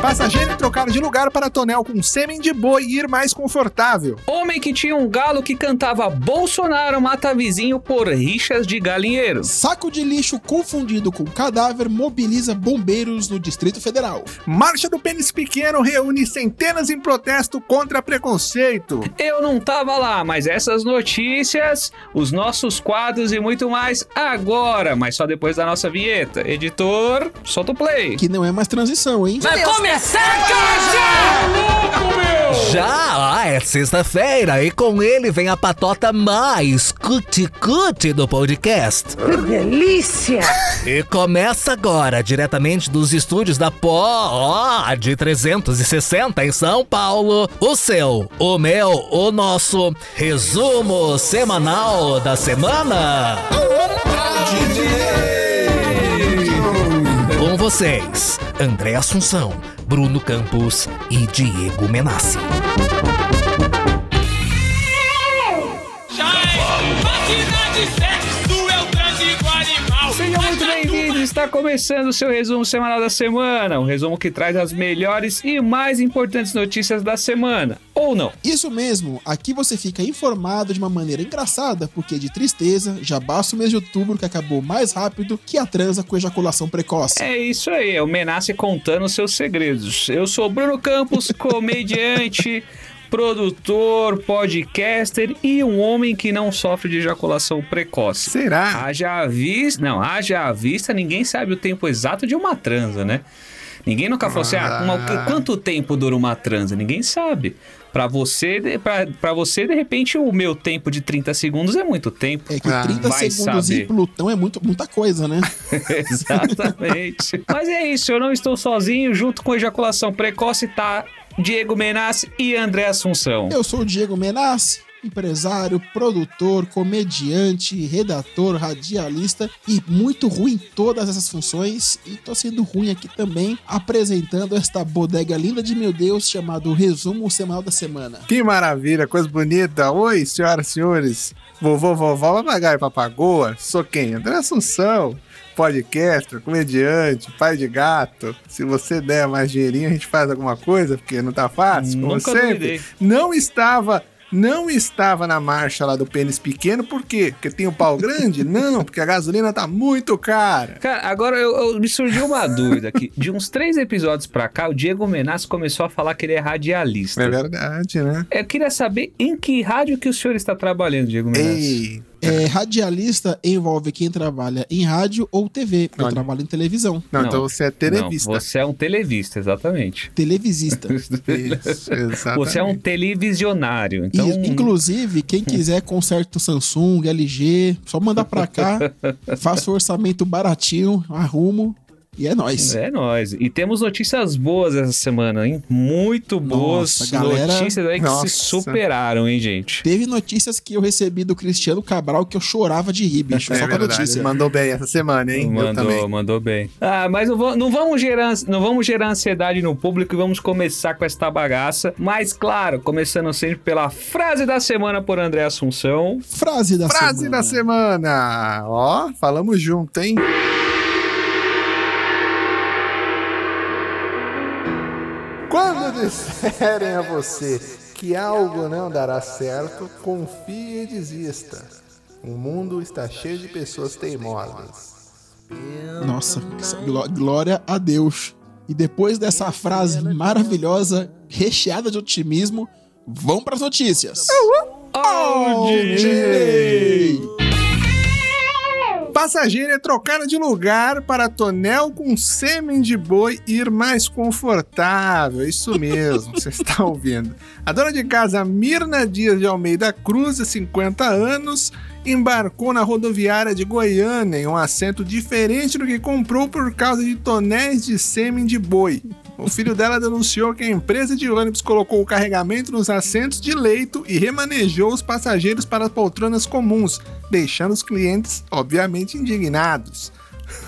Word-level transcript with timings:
Passageiro 0.00 0.56
trocar 0.56 0.86
de 0.86 1.00
lugar 1.00 1.28
para 1.28 1.50
tonel 1.50 1.82
com 1.82 2.00
sêmen 2.00 2.40
de 2.40 2.52
boi 2.52 2.84
e 2.84 2.98
ir 3.00 3.08
mais 3.08 3.34
confortável. 3.34 4.16
Homem 4.28 4.60
que 4.60 4.72
tinha 4.72 4.94
um 4.94 5.08
galo 5.08 5.42
que 5.42 5.56
cantava 5.56 6.08
Bolsonaro 6.08 7.00
mata 7.00 7.34
vizinho 7.34 7.80
por 7.80 8.06
rixas 8.06 8.64
de 8.64 8.78
galinheiro. 8.78 9.42
Saco 9.42 9.90
de 9.90 10.04
lixo 10.04 10.38
confundido 10.38 11.10
com 11.10 11.24
cadáver 11.24 11.88
mobiliza 11.88 12.54
bombeiros 12.54 13.28
no 13.28 13.40
Distrito 13.40 13.80
Federal. 13.80 14.24
Marcha 14.46 14.88
do 14.88 15.00
Pênis 15.00 15.32
Pequeno 15.32 15.82
reúne 15.82 16.24
centenas 16.26 16.90
em 16.90 17.00
protesto 17.00 17.60
contra 17.60 18.00
preconceito. 18.00 19.02
Eu 19.18 19.42
não 19.42 19.58
tava 19.58 19.98
lá, 19.98 20.22
mas 20.22 20.46
essas 20.46 20.84
notícias, 20.84 21.92
os 22.14 22.30
nossos 22.30 22.78
quadros 22.78 23.32
e 23.32 23.40
muito 23.40 23.68
mais 23.68 24.06
agora, 24.14 24.94
mas 24.94 25.16
só 25.16 25.26
depois 25.26 25.56
da 25.56 25.66
nossa 25.66 25.90
vinheta. 25.90 26.48
Editor, 26.48 27.32
solta 27.42 27.72
o 27.72 27.74
play. 27.74 28.16
Que 28.16 28.28
não 28.28 28.44
é 28.44 28.52
mais 28.52 28.68
transição, 28.68 29.26
hein? 29.26 29.40
Vai 29.40 29.64
começar, 29.88 30.48
cara! 30.48 30.68
Já, 32.70 33.36
ah, 33.36 33.46
é 33.46 33.58
sexta-feira 33.60 34.62
e 34.62 34.70
com 34.70 35.02
ele 35.02 35.30
vem 35.30 35.48
a 35.48 35.56
patota 35.56 36.12
mais 36.12 36.92
cuti-cuti 36.92 38.12
do 38.12 38.28
podcast. 38.28 39.16
Que 39.16 39.36
delícia! 39.38 40.40
E 40.84 41.02
começa 41.04 41.72
agora, 41.72 42.22
diretamente 42.22 42.90
dos 42.90 43.14
estúdios 43.14 43.56
da 43.56 43.70
Pod 43.70 45.16
360 45.16 46.44
em 46.44 46.52
São 46.52 46.84
Paulo, 46.84 47.48
o 47.58 47.74
seu, 47.74 48.30
o 48.38 48.58
meu, 48.58 48.90
o 49.10 49.32
nosso 49.32 49.94
resumo 50.14 51.18
semanal 51.18 52.20
da 52.20 52.36
semana. 52.36 53.38
Com 57.38 57.56
vocês, 57.56 58.38
André 58.60 58.96
Assunção, 58.96 59.52
Bruno 59.88 60.20
Campos 60.20 60.86
e 61.10 61.26
Diego 61.32 61.88
Menassi. 61.88 62.36
Está 71.28 71.46
começando 71.46 72.06
o 72.06 72.12
seu 72.12 72.30
resumo 72.30 72.64
semanal 72.64 73.00
da 73.00 73.10
semana, 73.10 73.78
um 73.78 73.84
resumo 73.84 74.16
que 74.16 74.30
traz 74.30 74.56
as 74.56 74.72
melhores 74.72 75.42
e 75.44 75.60
mais 75.60 76.00
importantes 76.00 76.54
notícias 76.54 77.02
da 77.02 77.18
semana, 77.18 77.78
ou 77.94 78.16
não. 78.16 78.32
Isso 78.42 78.70
mesmo, 78.70 79.20
aqui 79.26 79.52
você 79.52 79.76
fica 79.76 80.02
informado 80.02 80.72
de 80.72 80.78
uma 80.78 80.88
maneira 80.88 81.20
engraçada, 81.20 81.86
porque 81.94 82.18
de 82.18 82.32
tristeza 82.32 82.98
já 83.02 83.20
basta 83.20 83.54
o 83.54 83.58
mês 83.58 83.68
de 83.68 83.76
outubro 83.76 84.16
que 84.16 84.24
acabou 84.24 84.62
mais 84.62 84.92
rápido 84.92 85.38
que 85.44 85.58
a 85.58 85.66
transa 85.66 86.02
com 86.02 86.16
ejaculação 86.16 86.66
precoce. 86.66 87.22
É 87.22 87.36
isso 87.36 87.70
aí, 87.70 87.96
é 87.96 88.02
o 88.02 88.06
Menassi 88.06 88.54
contando 88.54 89.04
os 89.04 89.12
seus 89.12 89.34
segredos. 89.34 90.08
Eu 90.08 90.26
sou 90.26 90.48
Bruno 90.48 90.78
Campos, 90.78 91.30
comediante, 91.36 92.64
produtor, 93.10 94.18
podcaster 94.22 95.34
e 95.42 95.62
um 95.64 95.78
homem 95.80 96.14
que 96.14 96.32
não 96.32 96.50
sofre 96.52 96.88
de 96.90 96.98
ejaculação 96.98 97.62
precoce. 97.62 98.30
Será? 98.30 98.84
Haja 98.84 99.26
vista, 99.26 99.82
não, 99.82 100.00
haja 100.02 100.50
vista, 100.52 100.92
ninguém 100.92 101.24
sabe 101.24 101.52
o 101.52 101.56
tempo 101.56 101.86
exato 101.88 102.26
de 102.26 102.34
uma 102.34 102.54
transa, 102.56 103.04
né? 103.04 103.20
Ninguém 103.86 104.08
nunca 104.08 104.28
falou 104.28 104.42
assim, 104.42 104.56
ah, 104.56 104.82
uma- 104.84 105.24
quanto 105.24 105.56
tempo 105.56 105.96
dura 105.96 106.14
uma 106.14 106.36
transa? 106.36 106.76
Ninguém 106.76 107.02
sabe. 107.02 107.56
Pra 107.90 108.06
você, 108.06 108.60
pra 109.18 109.32
você, 109.32 109.66
de 109.66 109.74
repente, 109.74 110.18
o 110.18 110.30
meu 110.30 110.54
tempo 110.54 110.90
de 110.90 111.00
30 111.00 111.32
segundos 111.32 111.74
é 111.74 111.82
muito 111.82 112.10
tempo. 112.10 112.52
É 112.52 112.60
que 112.60 112.68
Ah, 112.68 112.82
30 112.82 113.08
vai 113.08 113.30
segundos 113.30 113.66
saber. 113.66 113.82
em 113.84 113.86
Plutão 113.86 114.28
é 114.28 114.34
muito, 114.36 114.62
muita 114.62 114.86
coisa, 114.86 115.26
né? 115.26 115.40
Exatamente. 115.88 117.42
Mas 117.48 117.66
é 117.68 117.86
isso, 117.86 118.12
eu 118.12 118.20
não 118.20 118.30
estou 118.30 118.56
sozinho. 118.58 119.14
Junto 119.14 119.42
com 119.42 119.54
ejaculação 119.54 120.12
precoce 120.12 120.68
tá 120.68 121.02
Diego 121.38 121.76
Menassi 121.76 122.28
e 122.36 122.56
André 122.56 122.86
Assunção. 122.86 123.48
Eu 123.52 123.62
sou 123.62 123.80
o 123.80 123.84
Diego 123.84 124.16
Menassi, 124.16 124.80
empresário, 125.04 125.80
produtor, 125.92 126.66
comediante, 126.66 127.86
redator, 127.86 128.56
radialista 128.56 129.48
e 129.66 129.80
muito 129.86 130.26
ruim 130.26 130.54
em 130.54 130.58
todas 130.58 131.08
essas 131.08 131.28
funções. 131.28 131.96
E 132.04 132.16
tô 132.16 132.34
sendo 132.34 132.64
ruim 132.64 132.90
aqui 132.90 133.06
também, 133.06 133.56
apresentando 133.68 134.56
esta 134.56 134.84
bodega 134.84 135.36
linda 135.36 135.62
de 135.62 135.76
meu 135.76 135.92
Deus, 135.92 136.28
chamado 136.28 136.72
Resumo 136.72 137.30
Semanal 137.30 137.62
da 137.62 137.70
Semana. 137.70 138.18
Que 138.26 138.42
maravilha, 138.42 139.06
coisa 139.06 139.28
bonita. 139.28 139.92
Oi, 139.92 140.26
senhoras 140.26 140.66
e 140.66 140.72
senhores. 140.72 141.34
Vovô, 141.60 141.94
vovó, 141.94 142.42
papagaio 142.42 142.80
papagoa. 142.80 143.56
Sou 143.60 143.84
quem? 143.84 144.14
André 144.14 144.34
Assunção. 144.34 145.16
Podcaster, 145.58 146.40
comediante, 146.40 147.32
pai 147.36 147.56
de 147.56 147.66
gato. 147.66 148.34
Se 148.48 148.62
você 148.62 149.00
der 149.00 149.26
mais 149.26 149.50
dinheirinho, 149.50 149.88
a 149.88 149.92
gente 149.92 150.06
faz 150.06 150.30
alguma 150.30 150.56
coisa, 150.56 150.96
porque 150.96 151.20
não 151.20 151.32
tá 151.32 151.48
fácil, 151.48 152.00
como 152.00 152.14
Nunca 152.14 152.30
sempre. 152.30 152.46
duvidei. 152.54 152.80
Não 153.00 153.34
estava, 153.34 154.04
não 154.30 154.70
estava 154.70 155.26
na 155.26 155.40
marcha 155.40 155.84
lá 155.84 155.96
do 155.96 156.06
pênis 156.06 156.38
pequeno, 156.38 156.84
por 156.84 157.02
quê? 157.02 157.32
Porque 157.32 157.50
tem 157.50 157.66
o 157.66 157.72
pau 157.72 157.96
grande? 157.96 158.44
não, 158.46 158.84
porque 158.84 159.00
a 159.00 159.04
gasolina 159.04 159.52
tá 159.52 159.66
muito 159.66 160.16
cara. 160.16 160.74
Cara, 160.80 161.08
agora 161.08 161.36
eu, 161.36 161.50
eu- 161.72 161.80
me 161.80 161.88
surgiu 161.88 162.26
uma 162.26 162.46
dúvida 162.46 162.88
aqui. 162.88 163.10
De 163.16 163.28
uns 163.30 163.48
três 163.48 163.76
episódios 163.76 164.28
pra 164.28 164.48
cá, 164.48 164.68
o 164.68 164.74
Diego 164.74 165.08
Menassi 165.08 165.48
começou 165.48 165.86
a 165.86 165.90
falar 165.90 166.14
que 166.14 166.24
ele 166.24 166.34
é 166.34 166.38
radialista. 166.40 167.20
É 167.24 167.28
verdade, 167.28 168.00
né? 168.00 168.24
Eu 168.30 168.44
queria 168.44 168.70
saber 168.70 169.12
em 169.18 169.36
que 169.36 169.60
rádio 169.60 169.98
que 169.98 170.08
o 170.08 170.14
senhor 170.14 170.36
está 170.36 170.54
trabalhando, 170.54 171.08
Diego 171.08 171.30
Menassi. 171.30 171.50
Ei, 171.94 172.02
É, 172.20 172.46
radialista 172.46 173.38
envolve 173.44 173.92
quem 173.92 174.10
trabalha 174.10 174.66
em 174.70 174.84
rádio 174.84 175.28
ou 175.30 175.48
TV. 175.48 175.90
Eu 175.96 176.04
Olha. 176.06 176.14
trabalho 176.14 176.42
em 176.42 176.46
televisão. 176.46 177.02
não, 177.12 177.20
Não. 177.22 177.28
então 177.28 177.40
você 177.42 177.64
é 177.64 177.70
televista. 177.70 178.30
Não, 178.32 178.40
você 178.40 178.58
é 178.58 178.66
um 178.66 178.72
televista, 178.74 179.38
exatamente. 179.38 180.10
Televisista. 180.14 180.88
Isso, 180.92 181.92
exatamente. 181.92 182.36
Você 182.36 182.58
é 182.58 182.62
um 182.62 182.74
televisionário. 182.76 184.04
Então, 184.06 184.28
E, 184.28 184.48
inclusive, 184.48 185.22
quem 185.22 185.42
quiser 185.44 185.82
conserto 185.82 186.38
Samsung, 186.40 187.06
LG, 187.06 187.76
só 187.84 188.00
mandar 188.00 188.24
pra 188.24 188.46
cá, 188.46 188.78
faço 189.38 189.70
o 189.70 189.74
orçamento 189.74 190.24
baratinho, 190.24 191.04
arrumo 191.08 191.74
e 192.18 192.26
é 192.26 192.34
nóis. 192.34 192.74
É 192.74 192.90
nóis. 192.90 193.32
E 193.32 193.48
temos 193.48 193.80
notícias 193.80 194.36
boas 194.36 194.74
essa 194.74 194.92
semana, 194.92 195.46
hein? 195.46 195.62
Muito 195.68 196.38
boas 196.40 196.98
Nossa, 197.00 197.10
galera- 197.12 197.46
notícias 197.46 197.86
aí 197.86 197.98
que 198.00 198.04
Nossa. 198.06 198.28
se 198.28 198.34
superaram, 198.36 199.28
hein, 199.28 199.38
gente? 199.40 199.82
Teve 199.82 200.06
notícias 200.06 200.58
que 200.60 200.74
eu 200.74 200.80
recebi 200.80 201.24
do 201.24 201.34
Cristiano 201.36 201.82
Cabral 201.82 202.26
que 202.26 202.36
eu 202.36 202.40
chorava 202.40 202.92
de 202.92 203.06
rir, 203.06 203.22
bicho. 203.22 203.52
É 203.52 203.56
só 203.56 203.66
com 203.68 203.74
a 203.74 203.78
verdade, 203.78 203.98
notícia. 204.00 204.22
mandou 204.22 204.50
bem 204.50 204.70
essa 204.70 204.86
semana, 204.86 205.32
hein? 205.34 205.52
Eu 205.56 205.74
também. 205.74 205.94
Mandou, 205.94 206.08
mandou 206.08 206.40
bem. 206.40 206.70
Ah, 206.80 207.08
mas 207.08 207.28
não, 207.28 207.56
não 207.56 207.70
vamos 207.70 208.00
gerar, 208.00 208.34
não 208.46 208.60
vamos 208.60 208.86
gerar 208.86 209.08
ansiedade 209.10 209.62
no 209.62 209.74
público 209.76 210.14
e 210.14 210.18
vamos 210.18 210.40
começar 210.40 210.94
com 210.94 211.04
esta 211.04 211.30
bagaça. 211.30 211.94
Mas, 211.96 212.32
claro, 212.32 212.80
começando 212.80 213.32
sempre 213.32 213.56
pela 213.58 213.90
frase 213.90 214.44
da 214.44 214.58
semana 214.60 215.00
por 215.02 215.18
André 215.18 215.44
Assunção. 215.44 216.18
Frase 216.22 216.76
da 216.78 216.88
Frase 216.88 217.18
semana. 217.20 217.36
da 217.36 217.42
semana. 217.42 218.64
Ó, 218.66 219.10
falamos 219.20 219.60
junto, 219.60 220.00
hein? 220.00 220.14
Quando 225.50 226.00
disserem 226.00 226.94
a 226.94 227.02
você 227.02 227.60
que 227.94 228.14
algo 228.14 228.68
não 228.68 228.90
dará 228.90 229.20
certo, 229.20 229.88
confie 230.02 230.82
e 230.82 230.86
desista. 230.86 231.64
O 232.22 232.28
mundo 232.30 232.80
está 232.82 233.08
cheio 233.08 233.38
de 233.38 233.48
pessoas 233.48 233.96
teimosas. 233.96 234.96
Nossa, 236.06 236.40
gló- 236.84 237.08
glória 237.08 237.62
a 237.66 237.78
Deus. 237.78 238.34
E 238.68 238.74
depois 238.74 239.18
dessa 239.18 239.50
frase 239.50 240.02
maravilhosa, 240.02 241.10
recheada 241.28 241.90
de 241.90 241.96
otimismo, 241.96 242.68
vamos 243.06 243.44
pras 243.44 243.60
notícias. 243.62 244.26
Audinei! 244.92 245.78
Passageiro 249.20 249.72
é 249.72 249.80
trocada 249.80 250.28
de 250.28 250.38
lugar 250.38 251.02
para 251.02 251.28
tonel 251.28 251.90
com 251.90 252.16
sêmen 252.16 252.80
de 252.80 252.96
boi 252.96 253.40
ir 253.48 253.68
mais 253.68 254.08
confortável. 254.08 255.44
Isso 255.44 255.76
mesmo, 255.76 256.34
você 256.34 256.50
está 256.50 256.84
ouvindo. 256.86 257.34
A 257.66 257.72
dona 257.72 257.92
de 257.92 258.04
casa 258.04 258.44
Mirna 258.44 259.04
Dias 259.04 259.40
de 259.40 259.44
Almeida 259.44 259.92
Cruz, 259.92 260.36
de 260.36 260.46
50 260.46 261.04
anos, 261.04 261.72
embarcou 262.06 262.72
na 262.72 262.84
rodoviária 262.84 263.56
de 263.56 263.64
Goiânia 263.64 264.38
em 264.38 264.46
um 264.46 264.56
assento 264.56 265.04
diferente 265.04 265.76
do 265.78 265.84
que 265.84 265.98
comprou 265.98 266.48
por 266.48 266.72
causa 266.72 267.02
de 267.02 267.16
tonéis 267.16 267.86
de 267.86 267.98
sêmen 267.98 268.46
de 268.46 268.56
boi. 268.56 269.02
O 269.38 269.48
filho 269.48 269.72
dela 269.72 270.00
denunciou 270.00 270.52
que 270.52 270.64
a 270.64 270.68
empresa 270.68 271.14
de 271.14 271.30
ônibus 271.30 271.62
colocou 271.62 272.02
o 272.02 272.04
carregamento 272.04 272.72
nos 272.72 272.90
assentos 272.90 273.40
de 273.40 273.54
leito 273.54 274.04
e 274.08 274.18
remanejou 274.18 274.92
os 274.92 275.00
passageiros 275.00 275.64
para 275.64 275.84
as 275.84 275.92
poltronas 275.92 276.44
comuns, 276.44 277.00
deixando 277.30 277.70
os 277.70 277.82
clientes, 277.82 278.44
obviamente, 278.50 279.16
indignados. 279.16 280.12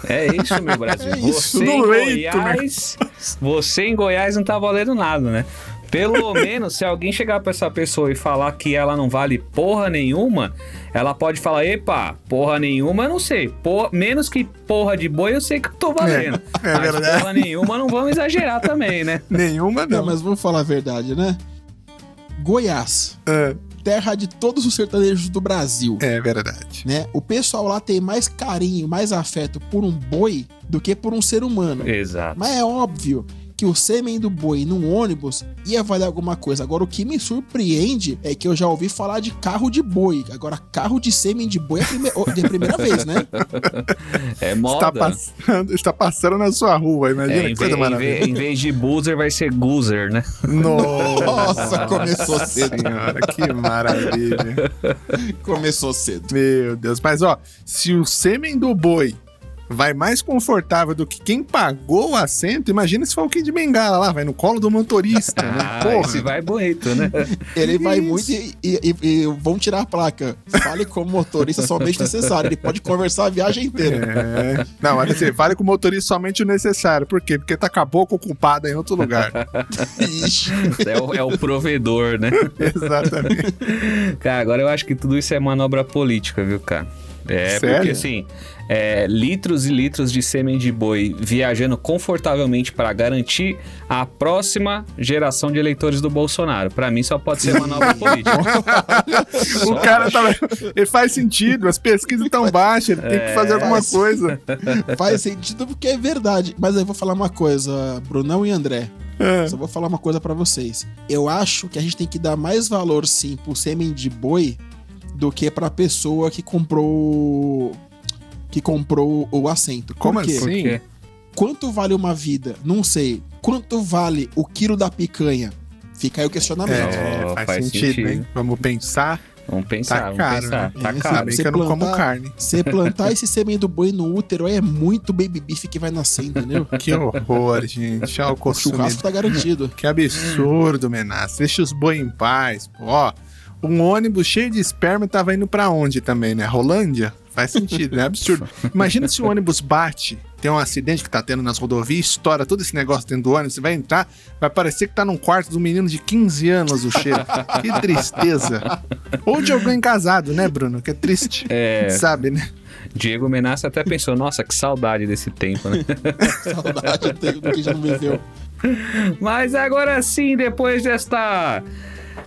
É 0.08 0.26
isso, 0.36 0.62
meu 0.62 0.78
Brasil. 0.78 1.10
É 1.12 1.18
isso, 1.18 1.58
você 1.58 1.64
no 1.64 1.72
em 1.72 1.82
leito, 1.82 2.36
né? 2.36 2.54
Goiás, 2.54 2.98
você 3.40 3.82
em 3.82 3.96
Goiás 3.96 4.36
não 4.36 4.44
tá 4.44 4.56
valendo 4.56 4.94
nada, 4.94 5.30
né? 5.30 5.44
Pelo 5.90 6.32
menos, 6.32 6.76
se 6.76 6.84
alguém 6.84 7.10
chegar 7.12 7.40
pra 7.40 7.50
essa 7.50 7.70
pessoa 7.70 8.12
e 8.12 8.14
falar 8.14 8.52
que 8.52 8.74
ela 8.74 8.96
não 8.96 9.08
vale 9.08 9.38
porra 9.38 9.90
nenhuma, 9.90 10.52
ela 10.94 11.12
pode 11.14 11.40
falar: 11.40 11.64
epa, 11.64 12.16
porra 12.28 12.58
nenhuma, 12.58 13.04
eu 13.04 13.08
não 13.08 13.18
sei. 13.18 13.48
Porra, 13.48 13.88
menos 13.92 14.28
que 14.28 14.44
porra 14.44 14.96
de 14.96 15.08
boi, 15.08 15.34
eu 15.34 15.40
sei 15.40 15.58
que 15.60 15.68
eu 15.68 15.74
tô 15.74 15.92
valendo. 15.92 16.40
É, 16.62 16.68
é 16.70 16.72
Mas 16.74 16.92
verdade. 16.92 17.18
porra 17.20 17.32
nenhuma, 17.32 17.76
não 17.78 17.88
vamos 17.88 18.10
exagerar 18.12 18.60
também, 18.60 19.02
né? 19.02 19.20
Nenhuma 19.28 19.84
Não, 19.86 19.98
não. 19.98 20.06
mas 20.06 20.20
vamos 20.22 20.40
falar 20.40 20.60
a 20.60 20.62
verdade, 20.64 21.14
né? 21.16 21.36
Goiás, 22.42 23.18
É, 23.26 23.54
terra 23.84 24.14
de 24.14 24.26
todos 24.28 24.64
os 24.64 24.74
sertanejos 24.74 25.28
do 25.28 25.40
Brasil, 25.40 25.98
é 26.00 26.20
verdade. 26.20 26.84
né? 26.86 27.06
O 27.12 27.20
pessoal 27.20 27.64
lá 27.66 27.80
tem 27.80 28.00
mais 28.00 28.28
carinho, 28.28 28.88
mais 28.88 29.12
afeto 29.12 29.60
por 29.70 29.84
um 29.84 29.90
boi 29.90 30.46
do 30.68 30.80
que 30.80 30.94
por 30.94 31.12
um 31.12 31.20
ser 31.20 31.42
humano. 31.44 31.86
Exato. 31.88 32.38
Mas 32.38 32.56
é 32.56 32.64
óbvio 32.64 33.26
que 33.60 33.66
o 33.66 33.74
sêmen 33.74 34.18
do 34.18 34.30
boi 34.30 34.64
num 34.64 34.90
ônibus 34.90 35.44
ia 35.66 35.82
valer 35.82 36.06
alguma 36.06 36.34
coisa. 36.34 36.62
Agora, 36.62 36.82
o 36.82 36.86
que 36.86 37.04
me 37.04 37.20
surpreende 37.20 38.18
é 38.22 38.34
que 38.34 38.48
eu 38.48 38.56
já 38.56 38.66
ouvi 38.66 38.88
falar 38.88 39.20
de 39.20 39.32
carro 39.32 39.68
de 39.68 39.82
boi. 39.82 40.24
Agora, 40.32 40.56
carro 40.56 40.98
de 40.98 41.12
sêmen 41.12 41.46
de 41.46 41.58
boi 41.60 41.80
é 41.80 41.82
a 41.82 41.86
prime- 41.86 42.08
é 42.08 42.46
a 42.46 42.48
primeira 42.48 42.76
vez, 42.78 43.04
né? 43.04 43.16
É 44.40 44.52
Está 44.52 44.56
moda. 44.56 44.92
passando, 44.92 45.74
está 45.74 45.92
passando 45.92 46.38
na 46.38 46.50
sua 46.50 46.74
rua, 46.78 47.10
imagina 47.10 47.38
É, 47.38 47.42
que 47.44 47.52
em, 47.52 47.54
coisa 47.54 47.76
maravilhosa. 47.76 48.16
vez, 48.16 48.28
em 48.28 48.32
vez 48.32 48.58
de 48.58 48.72
boozer, 48.72 49.14
vai 49.14 49.30
ser 49.30 49.52
goozer, 49.52 50.10
né? 50.10 50.24
Nossa, 50.48 51.84
começou 51.86 52.38
cedo. 52.38 52.78
Senhora, 52.80 53.20
que 53.20 53.52
maravilha. 53.52 54.72
Começou 55.42 55.92
cedo. 55.92 56.24
Meu 56.32 56.76
Deus. 56.76 56.98
Mas, 57.02 57.20
ó, 57.20 57.38
se 57.66 57.92
o 57.92 58.06
sêmen 58.06 58.56
do 58.58 58.74
boi 58.74 59.14
vai 59.72 59.94
mais 59.94 60.20
confortável 60.20 60.94
do 60.94 61.06
que 61.06 61.20
quem 61.22 61.42
pagou 61.44 62.10
o 62.10 62.16
assento, 62.16 62.70
imagina 62.70 63.06
se 63.06 63.14
for 63.14 63.24
o 63.24 63.28
Kid 63.28 63.44
de 63.44 63.52
Bengala 63.52 63.96
lá, 63.98 64.12
vai 64.12 64.24
no 64.24 64.34
colo 64.34 64.58
do 64.58 64.70
motorista, 64.70 65.40
né? 65.42 65.58
Ah, 65.70 65.80
Porra. 65.82 66.00
esse 66.00 66.20
vai 66.20 66.42
bonito, 66.42 66.94
né? 66.94 67.10
Ele 67.54 67.78
vai 67.78 67.98
Isso. 67.98 68.08
muito 68.08 68.30
e, 68.30 68.54
e- 68.62 68.80
e- 69.02 69.06
e 69.22 69.26
vão 69.26 69.58
tirar 69.58 69.80
a 69.82 69.86
placa. 69.86 70.36
Fale 70.46 70.84
como 70.84 71.10
motorista 71.10 71.62
somente 71.66 72.00
necessário. 72.00 72.48
Ele 72.48 72.56
pode 72.56 72.80
conversar 72.80 73.26
a 73.26 73.30
viagem 73.30 73.66
inteira. 73.66 73.96
É. 74.06 74.66
Não, 74.82 74.96
olha 74.96 75.12
assim, 75.12 75.32
fale 75.32 75.54
com 75.54 75.62
o 75.62 75.66
motorista 75.66 76.08
somente 76.08 76.42
o 76.42 76.46
necessário. 76.46 77.06
Por 77.06 77.20
quê? 77.20 77.38
Porque 77.38 77.56
tá 77.56 77.68
caboclo 77.68 78.16
ocupado 78.16 78.66
em 78.66 78.74
outro 78.74 78.94
lugar. 78.96 79.30
Ixi. 79.98 80.50
É 80.86 81.00
o, 81.00 81.14
é 81.14 81.22
o 81.22 81.38
provedor, 81.38 82.18
né? 82.18 82.30
Exatamente. 82.58 83.52
Cara, 84.18 84.40
agora 84.40 84.62
eu 84.62 84.68
acho 84.68 84.84
que 84.84 84.94
tudo 84.94 85.16
isso 85.16 85.32
é 85.32 85.38
manobra 85.40 85.84
política, 85.84 86.42
viu, 86.44 86.58
cara? 86.60 86.86
É, 87.30 87.58
Sério? 87.58 87.76
porque 87.76 87.90
assim, 87.90 88.26
é, 88.68 89.06
litros 89.08 89.66
e 89.66 89.72
litros 89.72 90.12
de 90.12 90.22
sêmen 90.22 90.58
de 90.58 90.72
boi 90.72 91.14
viajando 91.18 91.76
confortavelmente 91.76 92.72
para 92.72 92.92
garantir 92.92 93.56
a 93.88 94.04
próxima 94.04 94.84
geração 94.98 95.50
de 95.50 95.58
eleitores 95.58 96.00
do 96.00 96.10
Bolsonaro. 96.10 96.70
Pra 96.70 96.90
mim 96.90 97.02
só 97.02 97.18
pode 97.18 97.42
ser 97.42 97.58
manobra 97.58 97.94
política. 97.96 98.30
O 99.66 99.76
cara 99.76 100.10
tá. 100.10 100.34
Ele 100.74 100.86
faz 100.86 101.12
sentido, 101.12 101.68
as 101.68 101.78
pesquisas 101.78 102.24
estão 102.26 102.50
baixas, 102.50 102.98
ele 102.98 103.08
tem 103.08 103.20
que 103.20 103.34
fazer 103.34 103.54
alguma 103.54 103.76
Faz. 103.76 103.90
coisa. 103.90 104.40
Faz 104.98 105.20
sentido 105.22 105.66
porque 105.66 105.88
é 105.88 105.96
verdade. 105.96 106.54
Mas 106.58 106.74
eu 106.76 106.84
vou 106.84 106.94
falar 106.94 107.12
uma 107.12 107.28
coisa, 107.28 108.02
Brunão 108.08 108.44
e 108.44 108.50
André. 108.50 108.90
É. 109.18 109.46
Só 109.46 109.56
vou 109.56 109.68
falar 109.68 109.88
uma 109.88 109.98
coisa 109.98 110.18
pra 110.18 110.32
vocês. 110.32 110.86
Eu 111.08 111.28
acho 111.28 111.68
que 111.68 111.78
a 111.78 111.82
gente 111.82 111.96
tem 111.96 112.06
que 112.06 112.18
dar 112.18 112.36
mais 112.36 112.68
valor, 112.68 113.06
sim, 113.06 113.36
pro 113.36 113.54
sêmen 113.54 113.92
de 113.92 114.08
boi 114.08 114.56
do 115.20 115.30
que 115.30 115.50
pra 115.50 115.70
pessoa 115.70 116.30
que 116.30 116.42
comprou. 116.42 117.72
que 118.50 118.60
comprou 118.60 119.28
o 119.30 119.48
assento. 119.48 119.94
Por 119.94 120.00
Como 120.00 120.22
quê? 120.22 120.32
assim? 120.32 120.40
Porque 120.40 120.80
Quanto 121.36 121.70
vale 121.70 121.94
uma 121.94 122.12
vida? 122.12 122.56
Não 122.64 122.82
sei. 122.82 123.22
Quanto 123.40 123.80
vale 123.80 124.28
o 124.34 124.44
quilo 124.44 124.76
da 124.76 124.90
picanha? 124.90 125.52
Fica 125.94 126.20
aí 126.22 126.26
o 126.26 126.30
questionamento. 126.30 126.76
É, 126.94 127.24
Oh, 127.26 127.34
faz, 127.34 127.46
faz 127.46 127.64
sentido, 127.66 127.86
sentido. 127.86 128.08
hein? 128.08 128.26
Vamos 128.34 128.58
pensar. 128.58 129.20
vamos 129.48 129.66
pensar, 129.66 129.96
Tá 129.98 130.02
vamos 130.04 130.16
caro, 130.18 130.42
pensar. 130.42 130.62
né? 130.62 130.72
Tá 130.82 130.88
É, 130.90 130.92
caro. 130.94 131.14
Sabe 131.16 131.32
Você 131.32 131.42
que 131.42 131.48
eu 131.48 131.52
não 131.52 131.66
como 131.66 131.76
plantar- 131.84 131.96
carne. 131.96 132.32
Você 132.36 132.64
plantar 132.64 133.12
esse 133.12 133.26
sêmen 133.26 133.58
do 133.58 133.68
boi 133.68 133.92
no 133.92 134.12
útero 134.14 134.46
aí 134.46 134.54
é 134.56 134.60
muito 134.60 135.12
baby 135.12 135.40
beef 135.40 135.64
que 135.68 135.78
vai 135.78 135.90
nascer, 135.90 136.24
entendeu? 136.24 136.64
Que 136.78 136.92
horror, 136.92 137.64
gente. 137.66 138.20
Olha 138.22 138.32
o 138.32 138.48
O 138.50 138.54
churrasco 138.54 139.02
tá 139.02 139.10
garantido. 139.10 139.68
Que 139.68 139.86
absurdo, 139.86 140.88
Menace. 140.90 141.38
Deixa 141.38 141.62
os 141.62 141.72
boi 141.72 141.98
em 141.98 142.08
paz. 142.10 142.66
Pô, 142.66 142.84
ó, 142.86 143.12
um 143.62 143.80
ônibus 143.80 144.26
cheio 144.26 144.50
de 144.50 144.58
esperma 144.58 145.06
tava 145.06 145.34
indo 145.34 145.46
pra 145.46 145.68
onde 145.70 146.00
também, 146.00 146.34
né? 146.34 146.44
Rolândia? 146.44 147.12
Faz 147.30 147.52
sentido, 147.52 147.96
né? 147.96 148.04
Absurdo. 148.04 148.48
Imagina 148.74 149.06
se 149.06 149.22
o 149.22 149.26
ônibus 149.26 149.60
bate, 149.60 150.18
tem 150.40 150.50
um 150.50 150.58
acidente 150.58 151.04
que 151.04 151.10
tá 151.10 151.22
tendo 151.22 151.42
nas 151.42 151.58
rodovias, 151.58 152.06
estoura 152.06 152.44
todo 152.44 152.60
esse 152.60 152.74
negócio 152.74 153.06
dentro 153.06 153.24
do 153.24 153.32
ônibus, 153.32 153.54
você 153.54 153.60
vai 153.60 153.72
entrar, 153.74 154.10
vai 154.40 154.50
parecer 154.50 154.88
que 154.88 154.94
tá 154.94 155.04
num 155.04 155.16
quarto 155.16 155.50
de 155.50 155.56
um 155.56 155.60
menino 155.60 155.88
de 155.88 155.98
15 155.98 156.50
anos 156.50 156.84
o 156.84 156.90
cheiro. 156.90 157.20
Que 157.62 157.80
tristeza. 157.80 158.82
Ou 159.24 159.40
de 159.40 159.52
alguém 159.52 159.80
casado, 159.80 160.32
né, 160.32 160.48
Bruno? 160.48 160.82
Que 160.82 160.90
é 160.90 160.94
triste. 160.94 161.46
É. 161.48 161.88
Sabe, 161.90 162.30
né? 162.30 162.50
Diego 162.94 163.28
Menassi 163.28 163.66
até 163.66 163.84
pensou, 163.84 164.16
nossa, 164.16 164.42
que 164.42 164.54
saudade 164.54 165.06
desse 165.06 165.30
tempo, 165.30 165.68
né? 165.68 165.84
Saudade 166.42 167.40
do 167.40 167.52
que 167.52 167.62
já 167.62 167.72
não 167.72 167.82
viveu. 167.82 168.20
Mas 169.20 169.54
agora 169.54 170.00
sim, 170.02 170.36
depois 170.36 170.82
desta. 170.82 171.62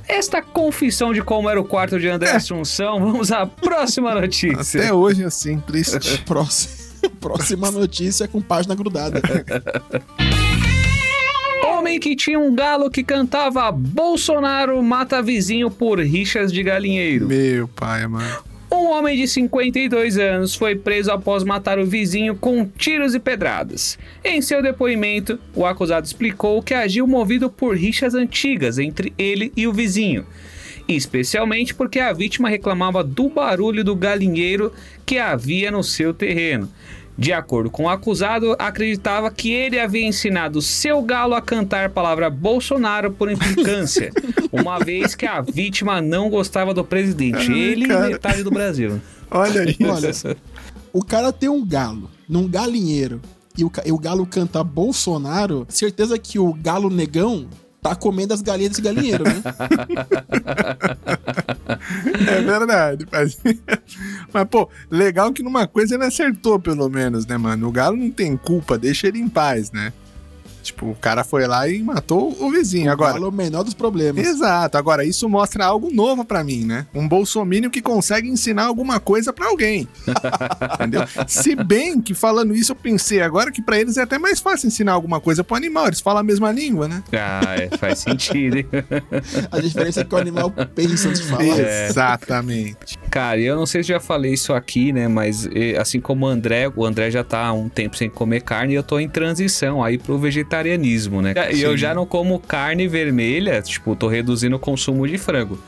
Esta 0.07 0.41
confissão 0.41 1.13
de 1.13 1.21
como 1.21 1.49
era 1.49 1.59
o 1.59 1.63
quarto 1.63 1.99
de 1.99 2.07
André 2.07 2.31
Assunção, 2.31 2.99
vamos 2.99 3.31
à 3.31 3.45
próxima 3.45 4.13
notícia. 4.13 4.81
Até 4.81 4.93
hoje, 4.93 5.23
assim, 5.23 5.59
triste. 5.59 6.17
Próxima, 6.25 7.09
próxima 7.19 7.71
notícia 7.71 8.27
com 8.27 8.41
página 8.41 8.75
grudada. 8.75 9.21
Homem 11.65 11.99
que 11.99 12.15
tinha 12.15 12.39
um 12.39 12.53
galo 12.53 12.89
que 12.89 13.03
cantava 13.03 13.71
Bolsonaro 13.71 14.81
mata 14.83 15.21
vizinho 15.21 15.71
por 15.71 15.99
rixas 15.99 16.51
de 16.51 16.61
galinheiro. 16.63 17.27
Meu 17.27 17.67
pai, 17.67 18.05
mano. 18.07 18.52
Um 18.73 18.89
homem 18.89 19.15
de 19.15 19.27
52 19.27 20.17
anos 20.17 20.55
foi 20.55 20.75
preso 20.75 21.11
após 21.11 21.43
matar 21.43 21.77
o 21.77 21.85
vizinho 21.85 22.35
com 22.35 22.65
tiros 22.65 23.13
e 23.13 23.19
pedradas. 23.19 23.99
Em 24.23 24.41
seu 24.41 24.63
depoimento, 24.63 25.37
o 25.53 25.63
acusado 25.63 26.07
explicou 26.07 26.59
que 26.59 26.73
agiu 26.73 27.05
movido 27.05 27.51
por 27.51 27.77
rixas 27.77 28.15
antigas 28.15 28.79
entre 28.79 29.13
ele 29.15 29.53
e 29.55 29.67
o 29.67 29.71
vizinho, 29.71 30.25
especialmente 30.87 31.75
porque 31.75 31.99
a 31.99 32.11
vítima 32.13 32.49
reclamava 32.49 33.03
do 33.03 33.29
barulho 33.29 33.83
do 33.83 33.95
galinheiro 33.95 34.73
que 35.05 35.19
havia 35.19 35.69
no 35.69 35.83
seu 35.83 36.11
terreno. 36.11 36.67
De 37.17 37.31
acordo 37.31 37.69
com 37.69 37.83
o 37.83 37.89
acusado, 37.89 38.55
acreditava 38.57 39.29
que 39.29 39.51
ele 39.51 39.79
havia 39.79 40.05
ensinado 40.05 40.61
seu 40.61 41.01
galo 41.01 41.35
a 41.35 41.41
cantar 41.41 41.85
a 41.85 41.89
palavra 41.89 42.29
Bolsonaro 42.29 43.11
por 43.11 43.31
implicância, 43.31 44.11
uma 44.51 44.79
vez 44.79 45.13
que 45.13 45.25
a 45.25 45.39
vítima 45.41 46.01
não 46.01 46.29
gostava 46.29 46.73
do 46.73 46.83
presidente, 46.83 47.51
Ai, 47.51 47.57
ele 47.57 47.87
cara. 47.87 48.07
e 48.07 48.13
metade 48.13 48.43
do 48.43 48.49
Brasil. 48.49 48.99
Olha 49.29 49.69
isso. 49.69 50.27
Olha, 50.27 50.37
o 50.91 51.03
cara 51.03 51.31
tem 51.31 51.49
um 51.49 51.65
galo 51.65 52.09
num 52.27 52.47
galinheiro 52.47 53.21
e 53.57 53.63
o, 53.63 53.71
e 53.85 53.91
o 53.91 53.99
galo 53.99 54.25
canta 54.25 54.63
Bolsonaro, 54.63 55.65
certeza 55.69 56.17
que 56.17 56.39
o 56.39 56.53
galo 56.53 56.89
negão 56.89 57.47
tá 57.81 57.93
comendo 57.93 58.33
as 58.33 58.41
galinhas 58.41 58.71
desse 58.71 58.81
galinheiro, 58.81 59.25
né? 59.25 59.43
É 62.27 62.41
verdade. 62.41 63.05
Mas, 63.11 63.37
mas, 64.33 64.47
pô, 64.49 64.69
legal 64.89 65.31
que 65.31 65.43
numa 65.43 65.67
coisa 65.67 65.95
ele 65.95 66.05
acertou, 66.05 66.59
pelo 66.59 66.89
menos, 66.89 67.25
né, 67.25 67.37
mano? 67.37 67.67
O 67.67 67.71
Galo 67.71 67.97
não 67.97 68.11
tem 68.11 68.35
culpa, 68.35 68.77
deixa 68.77 69.07
ele 69.07 69.19
em 69.19 69.29
paz, 69.29 69.71
né? 69.71 69.93
Tipo, 70.63 70.91
o 70.91 70.95
cara 70.95 71.25
foi 71.25 71.45
lá 71.45 71.67
e 71.67 71.83
matou 71.83 72.35
o 72.39 72.49
vizinho. 72.49 72.89
Agora, 72.89 73.13
Galo 73.13 73.25
é 73.25 73.29
o 73.29 73.31
menor 73.31 73.63
dos 73.63 73.73
problemas. 73.73 74.25
Exato. 74.25 74.77
Agora, 74.77 75.03
isso 75.03 75.27
mostra 75.27 75.65
algo 75.65 75.93
novo 75.93 76.23
pra 76.23 76.41
mim, 76.41 76.63
né? 76.63 76.87
Um 76.95 77.05
bolsomínio 77.05 77.69
que 77.69 77.81
consegue 77.81 78.29
ensinar 78.29 78.63
alguma 78.63 78.97
coisa 78.97 79.33
pra 79.33 79.47
alguém. 79.47 79.89
Entendeu? 80.75 81.01
Se 81.27 81.53
bem 81.53 82.01
que 82.01 82.13
falando 82.13 82.55
isso, 82.55 82.71
eu 82.71 82.75
pensei 82.77 83.21
agora 83.21 83.51
que 83.51 83.61
pra 83.61 83.77
eles 83.77 83.97
é 83.97 84.03
até 84.03 84.17
mais 84.17 84.39
fácil 84.39 84.67
ensinar 84.67 84.93
alguma 84.93 85.19
coisa 85.19 85.43
pro 85.43 85.57
animal. 85.57 85.87
Eles 85.87 85.99
falam 85.99 86.21
a 86.21 86.23
mesma 86.23 86.49
língua, 86.53 86.87
né? 86.87 87.03
Ah, 87.11 87.55
é, 87.55 87.77
faz 87.77 87.99
sentido, 87.99 88.57
hein? 88.57 88.67
A 89.51 89.59
diferença 89.59 89.99
é 89.99 90.03
que 90.05 90.15
o 90.15 90.17
animal 90.17 90.49
pensa 90.49 91.09
antes 91.09 91.21
de 91.21 91.27
falar. 91.27 91.43
Exatamente. 91.43 92.97
Cara, 93.13 93.39
eu 93.39 93.55
não 93.55 93.67
sei 93.67 93.83
se 93.83 93.89
já 93.89 93.99
falei 93.99 94.33
isso 94.33 94.53
aqui, 94.53 94.91
né? 94.91 95.07
Mas 95.07 95.47
assim 95.79 96.01
como 96.01 96.25
o 96.25 96.27
André, 96.27 96.67
o 96.75 96.83
André 96.83 97.11
já 97.11 97.23
tá 97.23 97.45
há 97.45 97.53
um 97.53 97.69
tempo 97.69 97.95
sem 97.95 98.09
comer 98.09 98.41
carne 98.41 98.73
e 98.73 98.75
eu 98.75 98.81
tô 98.81 98.99
em 98.99 99.07
transição 99.07 99.83
aí 99.83 99.99
pro 99.99 100.17
vegetarianismo, 100.17 101.21
né? 101.21 101.35
E 101.53 101.61
eu 101.61 101.77
já 101.77 101.93
não 101.93 102.07
como 102.07 102.39
carne 102.39 102.87
vermelha, 102.87 103.61
tipo, 103.61 103.95
tô 103.95 104.07
reduzindo 104.07 104.55
o 104.55 104.59
consumo 104.59 105.07
de 105.07 105.19
frango. 105.19 105.59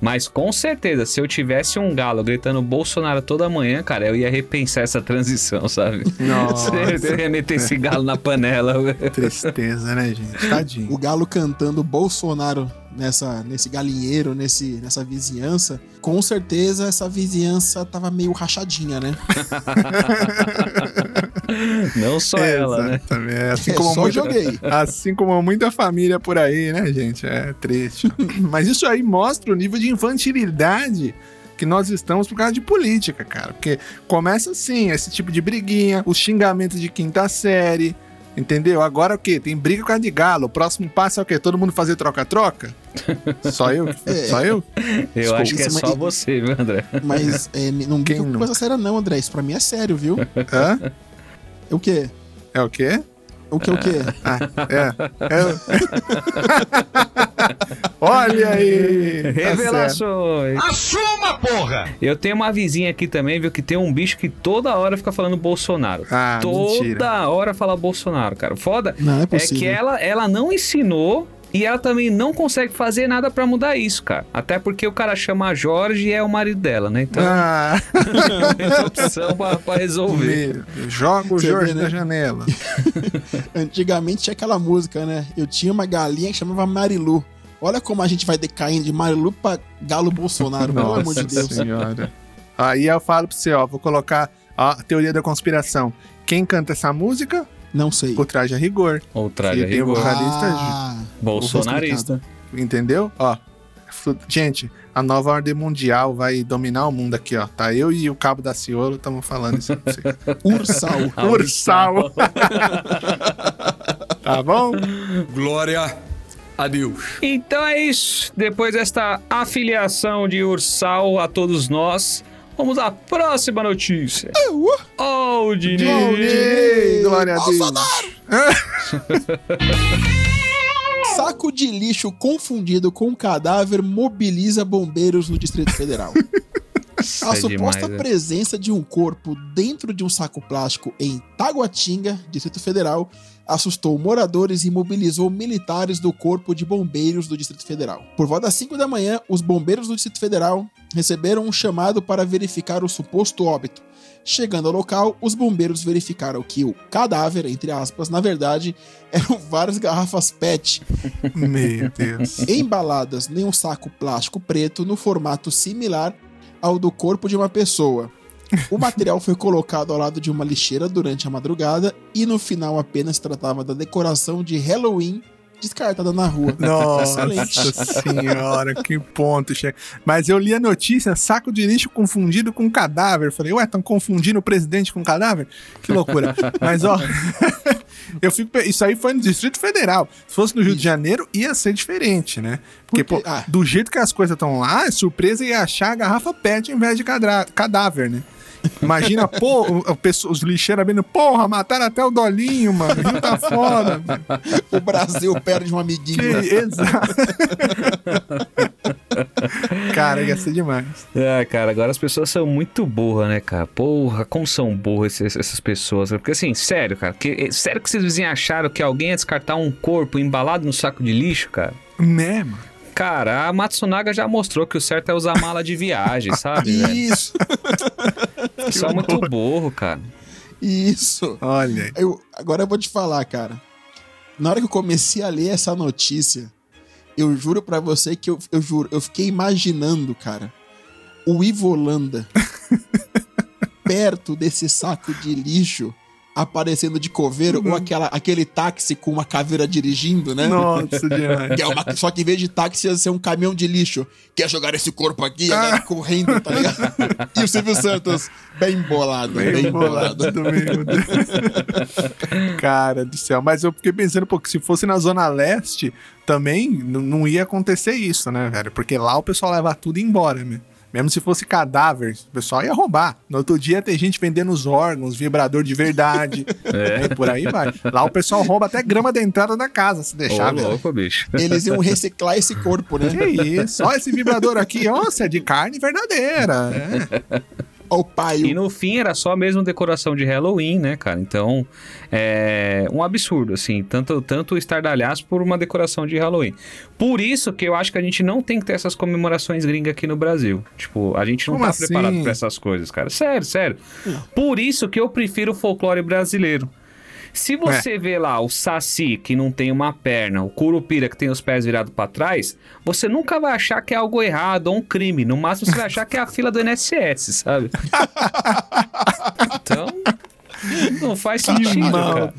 Mas 0.00 0.28
com 0.28 0.52
certeza, 0.52 1.06
se 1.06 1.20
eu 1.20 1.26
tivesse 1.26 1.78
um 1.78 1.94
galo 1.94 2.22
gritando 2.22 2.60
Bolsonaro 2.60 3.22
toda 3.22 3.48
manhã, 3.48 3.82
cara, 3.82 4.06
eu 4.06 4.16
ia 4.16 4.30
repensar 4.30 4.84
essa 4.84 5.00
transição, 5.00 5.68
sabe? 5.68 6.04
Nossa. 6.20 6.70
Eu 6.74 7.18
ia 7.18 7.30
meter 7.30 7.54
esse 7.54 7.76
galo 7.76 8.02
na 8.02 8.16
panela. 8.16 8.74
Tristeza, 9.12 9.94
né, 9.94 10.14
gente? 10.14 10.48
Tadinho. 10.48 10.92
O 10.92 10.98
galo 10.98 11.26
cantando 11.26 11.82
Bolsonaro 11.82 12.70
nessa, 12.96 13.42
nesse 13.42 13.68
galinheiro, 13.68 14.34
nesse, 14.34 14.80
nessa 14.82 15.04
vizinhança, 15.04 15.80
com 16.00 16.20
certeza 16.22 16.86
essa 16.86 17.08
vizinhança 17.08 17.84
tava 17.84 18.10
meio 18.10 18.32
rachadinha, 18.32 19.00
né? 19.00 19.14
Não 21.96 22.18
só 22.20 22.38
ela, 22.38 22.82
né? 22.82 22.94
Exatamente. 22.96 23.42
Assim 23.52 23.70
É, 23.70 23.74
como 23.74 23.94
muita, 23.96 24.12
joguei. 24.12 24.58
Assim 24.62 25.14
como 25.14 25.42
muita 25.42 25.70
família 25.70 26.18
por 26.20 26.38
aí, 26.38 26.72
né, 26.72 26.92
gente? 26.92 27.26
É 27.26 27.52
triste. 27.60 28.10
Mas 28.40 28.66
isso 28.68 28.86
aí 28.86 29.02
mostra 29.02 29.52
o 29.52 29.56
nível 29.56 29.78
de 29.78 29.88
infantilidade 29.90 31.14
que 31.56 31.64
nós 31.64 31.88
estamos 31.88 32.26
por 32.26 32.36
causa 32.36 32.52
de 32.52 32.60
política, 32.60 33.24
cara. 33.24 33.52
Porque 33.52 33.78
começa 34.08 34.50
assim, 34.50 34.90
esse 34.90 35.10
tipo 35.10 35.30
de 35.30 35.40
briguinha, 35.40 36.02
os 36.04 36.16
xingamentos 36.16 36.80
de 36.80 36.88
quinta 36.88 37.28
série, 37.28 37.94
entendeu? 38.36 38.82
Agora 38.82 39.14
o 39.14 39.18
quê? 39.18 39.38
Tem 39.38 39.56
briga 39.56 39.84
com 39.84 39.92
a 39.92 39.98
de 39.98 40.10
galo. 40.10 40.46
O 40.46 40.48
próximo 40.48 40.88
passo 40.88 41.20
é 41.20 41.22
o 41.22 41.26
quê? 41.26 41.38
Todo 41.38 41.56
mundo 41.56 41.72
fazer 41.72 41.94
troca-troca? 41.94 42.74
Só 43.52 43.72
eu? 43.72 43.88
É. 43.88 44.12
Só 44.26 44.44
eu? 44.44 44.64
Eu 44.76 45.06
Desculpa, 45.14 45.42
acho 45.42 45.54
que 45.54 45.62
é 45.62 45.70
só 45.70 45.88
mas- 45.90 45.96
você, 45.98 46.40
viu, 46.40 46.56
André? 46.58 46.84
Mas 47.04 47.48
é, 47.52 47.70
não 47.70 48.02
Quem 48.02 48.16
brinca 48.16 48.16
com 48.20 48.26
nunca? 48.26 48.38
coisa 48.38 48.54
séria 48.54 48.76
não, 48.76 48.96
André. 48.98 49.18
Isso 49.18 49.30
pra 49.30 49.40
mim 49.42 49.52
é 49.52 49.60
sério, 49.60 49.96
viu? 49.96 50.16
Hã? 50.52 50.92
O 51.74 51.78
quê? 51.80 52.08
É 52.54 52.62
o 52.62 52.70
quê? 52.70 53.02
O 53.50 53.58
que, 53.58 53.68
o 53.70 53.76
quê? 53.76 53.98
Ah, 54.24 54.38
é. 54.68 54.94
é. 55.34 55.54
Olha 58.00 58.48
aí! 58.50 59.22
tá. 59.22 59.30
Revelações. 59.30 60.58
Assuma, 60.64 61.34
porra! 61.38 61.88
Eu 62.00 62.16
tenho 62.16 62.36
uma 62.36 62.52
vizinha 62.52 62.90
aqui 62.90 63.08
também, 63.08 63.40
viu, 63.40 63.50
que 63.50 63.62
tem 63.62 63.76
um 63.76 63.92
bicho 63.92 64.18
que 64.18 64.28
toda 64.28 64.76
hora 64.76 64.96
fica 64.96 65.10
falando 65.10 65.36
Bolsonaro. 65.36 66.06
Ah, 66.10 66.38
toda 66.40 66.84
mentira. 66.84 67.28
hora 67.28 67.52
fala 67.54 67.76
Bolsonaro, 67.76 68.36
cara. 68.36 68.54
Foda 68.56 68.94
Não 68.98 69.20
é 69.20 69.22
é 69.22 69.26
possível. 69.26 69.58
que 69.58 69.66
ela, 69.66 70.00
ela 70.00 70.28
não 70.28 70.52
ensinou 70.52 71.26
e 71.54 71.64
ela 71.64 71.78
também 71.78 72.10
não 72.10 72.34
consegue 72.34 72.74
fazer 72.74 73.06
nada 73.06 73.30
pra 73.30 73.46
mudar 73.46 73.76
isso, 73.76 74.02
cara. 74.02 74.26
Até 74.34 74.58
porque 74.58 74.86
o 74.86 74.92
cara 74.92 75.14
chama 75.14 75.54
Jorge 75.54 76.08
e 76.08 76.12
é 76.12 76.20
o 76.22 76.28
marido 76.28 76.60
dela, 76.60 76.90
né? 76.90 77.02
Então 77.02 77.22
Ah, 77.24 77.80
não 77.94 78.52
tem 78.58 78.84
opção 78.84 79.36
pra, 79.36 79.56
pra 79.56 79.76
resolver. 79.76 80.64
meu, 80.76 80.90
joga 80.90 81.32
o 81.34 81.38
Você 81.38 81.46
Jorge 81.46 81.72
vê, 81.72 81.74
né? 81.74 81.82
da 81.84 81.88
janela. 81.88 82.44
Antigamente 83.54 84.22
tinha 84.24 84.32
aquela 84.32 84.58
música, 84.58 85.06
né? 85.06 85.24
Eu 85.36 85.46
tinha 85.46 85.72
uma 85.72 85.86
galinha 85.86 86.30
que 86.30 86.36
chamava 86.36 86.66
Marilu. 86.66 87.24
Olha 87.60 87.80
como 87.80 88.02
a 88.02 88.06
gente 88.06 88.26
vai 88.26 88.36
decaindo 88.36 88.84
de 88.84 88.92
Marilu 88.92 89.32
pra 89.32 89.58
Galo 89.80 90.10
Bolsonaro, 90.10 90.72
pelo 90.72 90.94
amor 90.94 91.14
de 91.14 91.24
Deus. 91.24 91.46
senhora. 91.46 92.12
Aí 92.58 92.86
eu 92.86 93.00
falo 93.00 93.26
pra 93.28 93.36
você, 93.36 93.52
ó, 93.52 93.66
vou 93.66 93.80
colocar 93.80 94.30
ó, 94.56 94.70
a 94.70 94.82
teoria 94.82 95.12
da 95.12 95.22
conspiração. 95.22 95.92
Quem 96.26 96.44
canta 96.44 96.72
essa 96.72 96.92
música? 96.92 97.46
Não 97.74 97.90
sei. 97.90 98.14
O 98.16 98.24
traje 98.24 98.54
a 98.54 98.58
rigor. 98.58 99.02
Ou 99.12 99.28
traja 99.28 99.60
E 99.60 99.66
tem 99.68 99.82
o 99.82 99.86
rigor. 99.86 99.96
vocalista, 99.96 100.46
Ah, 100.46 101.02
Bolsonarista. 101.20 102.20
entendeu? 102.56 103.10
Ó, 103.18 103.36
gente, 104.28 104.70
a 104.94 105.02
nova 105.02 105.30
ordem 105.32 105.54
mundial 105.54 106.14
vai 106.14 106.44
dominar 106.44 106.86
o 106.86 106.92
mundo 106.92 107.14
aqui, 107.14 107.36
ó. 107.36 107.46
Tá 107.48 107.74
eu 107.74 107.90
e 107.90 108.08
o 108.08 108.14
Cabo 108.14 108.40
da 108.40 108.54
Ciolo 108.54 108.94
estamos 108.96 109.26
falando 109.26 109.58
isso 109.58 109.76
pra 109.76 109.92
você. 109.92 110.02
Ursal. 110.44 111.00
Ursal. 111.30 112.10
tá 114.22 114.42
bom? 114.42 114.72
Glória 115.32 115.96
a 116.56 116.68
Deus. 116.68 117.04
Então 117.20 117.64
é 117.66 117.78
isso. 117.80 118.32
Depois 118.36 118.72
desta 118.74 119.20
afiliação 119.28 120.28
de 120.28 120.42
Ursal 120.44 121.18
a 121.18 121.26
todos 121.28 121.68
nós, 121.68 122.24
vamos 122.56 122.78
à 122.78 122.90
próxima 122.90 123.62
notícia. 123.62 124.32
Oh, 124.98 125.54
Diniz. 125.54 126.18
Ei, 126.18 127.02
glória 127.02 127.36
a 127.36 127.44
Deus. 127.44 127.58
Saco 131.16 131.52
de 131.52 131.66
lixo 131.66 132.10
confundido 132.10 132.90
com 132.90 133.14
cadáver 133.14 133.82
mobiliza 133.82 134.64
bombeiros 134.64 135.28
no 135.28 135.38
Distrito 135.38 135.72
Federal. 135.72 136.12
Isso 137.00 137.24
A 137.26 137.32
é 137.32 137.36
suposta 137.36 137.82
demais, 137.82 137.90
né? 137.90 137.98
presença 137.98 138.58
de 138.58 138.72
um 138.72 138.82
corpo 138.82 139.36
dentro 139.54 139.92
de 139.92 140.02
um 140.02 140.08
saco 140.08 140.40
plástico 140.40 140.94
em 140.98 141.20
Taguatinga, 141.36 142.18
Distrito 142.30 142.58
Federal, 142.58 143.10
assustou 143.46 143.98
moradores 143.98 144.64
e 144.64 144.70
mobilizou 144.70 145.28
militares 145.30 145.98
do 145.98 146.12
Corpo 146.12 146.54
de 146.54 146.64
Bombeiros 146.64 147.28
do 147.28 147.36
Distrito 147.36 147.64
Federal. 147.64 148.02
Por 148.16 148.26
volta 148.26 148.46
das 148.46 148.54
5 148.54 148.76
da 148.76 148.88
manhã, 148.88 149.20
os 149.28 149.40
bombeiros 149.40 149.88
do 149.88 149.94
Distrito 149.94 150.18
Federal 150.18 150.66
receberam 150.94 151.44
um 151.44 151.52
chamado 151.52 152.00
para 152.00 152.24
verificar 152.24 152.82
o 152.82 152.88
suposto 152.88 153.44
óbito. 153.44 153.82
Chegando 154.24 154.68
ao 154.68 154.72
local, 154.74 155.16
os 155.20 155.34
bombeiros 155.34 155.84
verificaram 155.84 156.42
que 156.42 156.64
o 156.64 156.74
cadáver, 156.90 157.44
entre 157.44 157.70
aspas, 157.70 158.08
na 158.08 158.20
verdade, 158.20 158.74
eram 159.12 159.38
várias 159.38 159.76
garrafas 159.76 160.30
PET 160.30 160.82
Meu 161.34 161.90
Deus. 161.90 162.38
embaladas 162.48 163.28
em 163.28 163.44
um 163.44 163.52
saco 163.52 163.90
plástico 163.90 164.40
preto 164.40 164.84
no 164.84 164.96
formato 164.96 165.50
similar 165.50 166.14
ao 166.62 166.78
do 166.78 166.90
corpo 166.90 167.28
de 167.28 167.36
uma 167.36 167.48
pessoa. 167.48 168.10
O 168.70 168.78
material 168.78 169.20
foi 169.20 169.34
colocado 169.34 169.92
ao 169.92 169.98
lado 169.98 170.20
de 170.20 170.30
uma 170.30 170.44
lixeira 170.44 170.88
durante 170.88 171.26
a 171.26 171.30
madrugada 171.30 171.94
e 172.14 172.24
no 172.26 172.38
final 172.38 172.78
apenas 172.78 173.18
tratava 173.18 173.62
da 173.64 173.74
decoração 173.74 174.42
de 174.42 174.56
Halloween 174.58 175.22
descartada 175.60 176.12
na 176.12 176.26
rua. 176.26 176.54
Nossa 176.60 177.22
senhora, 178.02 178.74
que 178.74 178.98
ponto 178.98 179.54
chega. 179.54 179.74
Mas 180.04 180.28
eu 180.28 180.38
li 180.38 180.52
a 180.52 180.60
notícia, 180.60 181.16
saco 181.16 181.50
de 181.50 181.66
lixo 181.66 181.88
confundido 181.88 182.52
com 182.52 182.70
cadáver. 182.70 183.32
Falei, 183.32 183.52
ué, 183.52 183.64
estão 183.64 183.80
confundindo 183.80 184.38
o 184.38 184.42
presidente 184.42 184.92
com 184.92 185.02
cadáver? 185.02 185.46
Que 185.82 185.90
loucura. 185.92 186.34
Mas, 186.60 186.84
ó, 186.84 186.98
eu 188.20 188.30
fico. 188.30 188.58
Isso 188.58 188.84
aí 188.84 188.94
foi 188.94 189.14
no 189.14 189.20
Distrito 189.20 189.58
Federal. 189.58 190.06
Se 190.26 190.34
fosse 190.34 190.54
no 190.54 190.62
Rio 190.62 190.76
de 190.76 190.82
Janeiro, 190.82 191.26
ia 191.32 191.54
ser 191.54 191.72
diferente, 191.72 192.40
né? 192.42 192.58
Porque, 192.86 193.02
Por 193.04 193.18
quê? 193.18 193.22
pô, 193.24 193.30
Ah. 193.30 193.44
do 193.48 193.64
jeito 193.64 193.90
que 193.90 193.98
as 193.98 194.12
coisas 194.12 194.34
estão 194.34 194.58
lá, 194.58 194.84
é 194.86 194.90
surpresa 194.90 195.44
ia 195.44 195.60
achar 195.62 195.92
a 195.92 195.96
garrafa 195.96 196.34
PET 196.34 196.72
em 196.72 196.78
vez 196.78 196.96
de 196.96 197.04
cadáver, 197.04 198.10
né? 198.10 198.22
Imagina, 198.82 199.26
pô, 199.28 199.84
os 200.28 200.40
lixeiros 200.42 200.82
abrindo, 200.82 201.02
porra, 201.02 201.46
mataram 201.48 201.86
até 201.86 202.04
o 202.04 202.10
Dolinho, 202.10 202.72
mano. 202.72 202.94
O 203.02 203.08
Rio 203.10 203.20
tá 203.20 203.36
foda, 203.36 204.02
mano. 204.06 204.24
O 204.70 204.80
Brasil 204.80 205.34
perde 205.40 205.72
um 205.74 205.78
amiguinho. 205.78 206.42
Que 206.42 206.54
exato. 206.54 207.14
Cara, 209.94 210.22
ia 210.22 210.36
ser 210.36 210.52
demais. 210.52 210.84
Ah, 211.14 211.44
cara, 211.44 211.70
agora 211.70 211.90
as 211.90 211.98
pessoas 211.98 212.30
são 212.30 212.46
muito 212.46 212.84
burras, 212.86 213.28
né, 213.28 213.40
cara? 213.40 213.66
Porra, 213.66 214.24
como 214.24 214.46
são 214.46 214.74
burras 214.76 215.20
esses- 215.20 215.36
essas 215.36 215.60
pessoas. 215.60 216.10
Porque 216.10 216.32
assim, 216.32 216.54
sério, 216.54 216.96
cara. 216.96 217.12
Que, 217.12 217.46
é- 217.48 217.50
sério 217.50 217.80
que 217.80 217.88
vocês 217.90 218.18
acharam 218.20 218.68
que 218.68 218.82
alguém 218.82 219.08
ia 219.10 219.14
descartar 219.14 219.56
um 219.56 219.70
corpo 219.70 220.18
embalado 220.18 220.64
no 220.66 220.72
saco 220.72 221.02
de 221.02 221.12
lixo, 221.12 221.50
cara? 221.50 221.72
Né, 221.98 222.44
mano? 222.44 222.73
Cara, 222.94 223.48
a 223.48 223.52
Matsunaga 223.52 224.12
já 224.14 224.28
mostrou 224.28 224.66
que 224.66 224.76
o 224.76 224.80
certo 224.80 225.08
é 225.10 225.14
usar 225.14 225.40
mala 225.40 225.64
de 225.64 225.74
viagem, 225.74 226.34
sabe? 226.36 226.76
velho? 226.78 226.92
Isso, 226.92 227.32
São 228.70 228.94
muito 228.94 229.18
burro, 229.28 229.70
cara. 229.70 230.00
isso. 230.62 231.36
Olha. 231.40 231.90
Eu, 231.96 232.20
agora 232.32 232.62
eu 232.62 232.66
vou 232.66 232.78
te 232.78 232.88
falar, 232.88 233.24
cara. 233.24 233.60
Na 234.38 234.50
hora 234.50 234.60
que 234.60 234.64
eu 234.66 234.70
comecei 234.70 235.22
a 235.22 235.28
ler 235.28 235.48
essa 235.48 235.74
notícia, 235.74 236.52
eu 237.16 237.36
juro 237.36 237.60
pra 237.62 237.80
você 237.80 238.16
que 238.16 238.30
eu, 238.30 238.38
eu 238.50 238.60
juro, 238.60 238.88
eu 238.90 239.00
fiquei 239.00 239.26
imaginando, 239.26 240.14
cara, 240.14 240.52
o 241.26 241.42
Ivo 241.44 241.68
Holanda 241.68 242.28
perto 243.84 244.34
desse 244.34 244.68
saco 244.68 245.12
de 245.14 245.34
lixo 245.34 245.94
aparecendo 246.34 246.98
de 246.98 247.08
coveiro 247.08 247.62
ou 247.64 247.74
aquela, 247.76 248.06
aquele 248.06 248.44
táxi 248.44 248.94
com 248.96 249.12
uma 249.12 249.24
caveira 249.24 249.68
dirigindo, 249.68 250.34
né? 250.34 250.48
Nossa, 250.48 251.08
demais. 251.08 251.54
Que 251.54 251.62
é 251.62 251.66
uma- 251.66 251.84
só 251.94 252.10
que 252.10 252.22
em 252.22 252.24
vez 252.24 252.38
de 252.38 252.48
táxi 252.48 252.88
ia 252.88 252.96
ser 252.96 253.10
um 253.10 253.18
caminhão 253.18 253.54
de 253.54 253.66
lixo. 253.68 254.04
Quer 254.34 254.50
jogar 254.50 254.74
esse 254.74 254.90
corpo 254.90 255.24
aqui? 255.24 255.52
A 255.52 255.56
galera 255.56 255.80
correndo, 255.82 256.40
tá 256.40 256.50
ligado? 256.50 256.94
E 257.40 257.44
o 257.44 257.48
Silvio 257.48 257.74
Santos, 257.76 258.28
bem 258.58 258.80
bolado, 258.82 259.32
bem, 259.34 259.52
Bem 259.52 259.70
bolado. 259.70 260.32
bolado 260.32 260.42
mesmo. 260.52 260.84
Cara 262.58 263.04
do 263.04 263.16
céu. 263.16 263.40
Mas 263.42 263.62
eu 263.64 263.72
fiquei 263.72 263.92
pensando, 263.92 264.26
pô, 264.26 264.38
que 264.40 264.50
se 264.50 264.58
fosse 264.58 264.86
na 264.86 264.98
Zona 264.98 265.28
Leste, 265.28 265.92
também 266.26 266.68
não 266.70 267.26
ia 267.28 267.42
acontecer 267.44 267.92
isso, 267.92 268.30
né, 268.30 268.50
velho? 268.50 268.70
Porque 268.70 268.96
lá 268.98 269.16
o 269.16 269.22
pessoal 269.22 269.52
leva 269.52 269.74
tudo 269.74 269.98
embora, 269.98 270.42
né? 270.44 270.60
Mesmo 270.94 271.10
se 271.10 271.18
fosse 271.18 271.44
cadáver, 271.44 272.16
o 272.28 272.30
pessoal 272.30 272.62
ia 272.62 272.72
roubar. 272.72 273.16
No 273.28 273.38
outro 273.38 273.58
dia 273.58 273.82
tem 273.82 273.98
gente 273.98 274.20
vendendo 274.20 274.52
os 274.52 274.64
órgãos, 274.64 275.16
vibrador 275.16 275.64
de 275.64 275.74
verdade. 275.74 276.46
né? 276.64 277.06
E 277.10 277.14
por 277.16 277.28
aí 277.28 277.42
vai. 277.42 277.74
Lá 277.92 278.04
o 278.04 278.10
pessoal 278.10 278.44
rouba 278.44 278.66
até 278.66 278.80
grama 278.80 279.12
da 279.12 279.20
entrada 279.20 279.56
da 279.56 279.68
casa, 279.68 280.04
se 280.04 280.14
Ô, 280.14 280.18
deixar, 280.18 280.54
velho. 280.54 280.68
louco, 280.68 280.92
bicho. 280.92 281.28
Eles 281.34 281.66
iam 281.66 281.80
reciclar 281.80 282.38
esse 282.38 282.54
corpo, 282.54 282.96
né? 282.96 283.08
Que 283.08 283.24
isso? 283.24 283.82
Olha 283.82 283.96
esse 283.96 284.12
vibrador 284.12 284.56
aqui, 284.56 284.84
nossa, 284.84 285.24
é 285.24 285.28
de 285.28 285.40
carne 285.40 285.80
verdadeira. 285.80 286.70
É. 287.10 287.64
Ó, 287.90 287.98
o 288.00 288.04
pai, 288.04 288.38
E 288.40 288.54
no 288.54 288.68
fim 288.70 288.98
era 288.98 289.14
só 289.14 289.36
mesmo 289.36 289.62
decoração 289.62 290.16
de 290.16 290.24
Halloween, 290.24 290.78
né, 290.78 290.96
cara? 290.96 291.20
Então, 291.20 291.66
é 292.10 292.86
um 292.92 293.02
absurdo, 293.02 293.52
assim, 293.52 293.82
tanto, 293.82 294.20
tanto 294.22 294.56
estardalhaço 294.56 295.26
por 295.26 295.42
uma 295.42 295.58
decoração 295.58 296.06
de 296.06 296.16
Halloween. 296.18 296.54
Por 296.98 297.20
isso 297.20 297.52
que 297.52 297.66
eu 297.66 297.74
acho 297.74 297.92
que 297.92 297.98
a 297.98 298.02
gente 298.02 298.22
não 298.22 298.42
tem 298.42 298.58
que 298.60 298.66
ter 298.66 298.72
essas 298.72 298.94
comemorações 298.94 299.64
gringas 299.64 299.92
aqui 299.92 300.06
no 300.06 300.16
Brasil. 300.16 300.64
Tipo, 300.76 301.16
a 301.16 301.24
gente 301.24 301.46
não 301.48 301.54
Como 301.54 301.64
tá 301.64 301.70
assim? 301.70 301.86
preparado 301.86 302.22
pra 302.22 302.30
essas 302.32 302.58
coisas, 302.58 302.90
cara. 302.90 303.10
Sério, 303.10 303.44
sério. 303.44 303.76
Por 304.34 304.58
isso 304.58 304.88
que 304.88 304.98
eu 305.00 305.08
prefiro 305.08 305.52
o 305.52 305.54
folclore 305.54 306.02
brasileiro. 306.02 306.68
Se 307.34 307.56
você 307.56 307.98
vê 307.98 308.16
lá 308.18 308.40
o 308.40 308.48
Saci, 308.48 309.16
que 309.18 309.34
não 309.34 309.50
tem 309.50 309.70
uma 309.72 309.92
perna, 309.92 310.42
o 310.44 310.48
Curupira, 310.48 311.08
que 311.08 311.16
tem 311.16 311.28
os 311.28 311.40
pés 311.40 311.64
virados 311.64 311.92
pra 311.94 312.06
trás, 312.06 312.56
você 312.84 313.08
nunca 313.08 313.40
vai 313.40 313.52
achar 313.52 313.82
que 313.82 313.92
é 313.92 313.96
algo 313.96 314.22
errado 314.22 314.68
ou 314.68 314.76
um 314.76 314.80
crime. 314.82 315.24
No 315.24 315.36
máximo, 315.36 315.70
você 315.70 315.76
vai 315.76 315.86
achar 315.86 316.06
que 316.06 316.16
é 316.16 316.20
a 316.20 316.26
fila 316.28 316.50
do 316.52 316.60
NSS, 316.60 317.32
sabe? 317.32 317.70
Então, 319.54 319.86
Não 321.02 321.16
faz 321.16 321.42
sentido, 321.42 321.90
cara. 321.92 322.32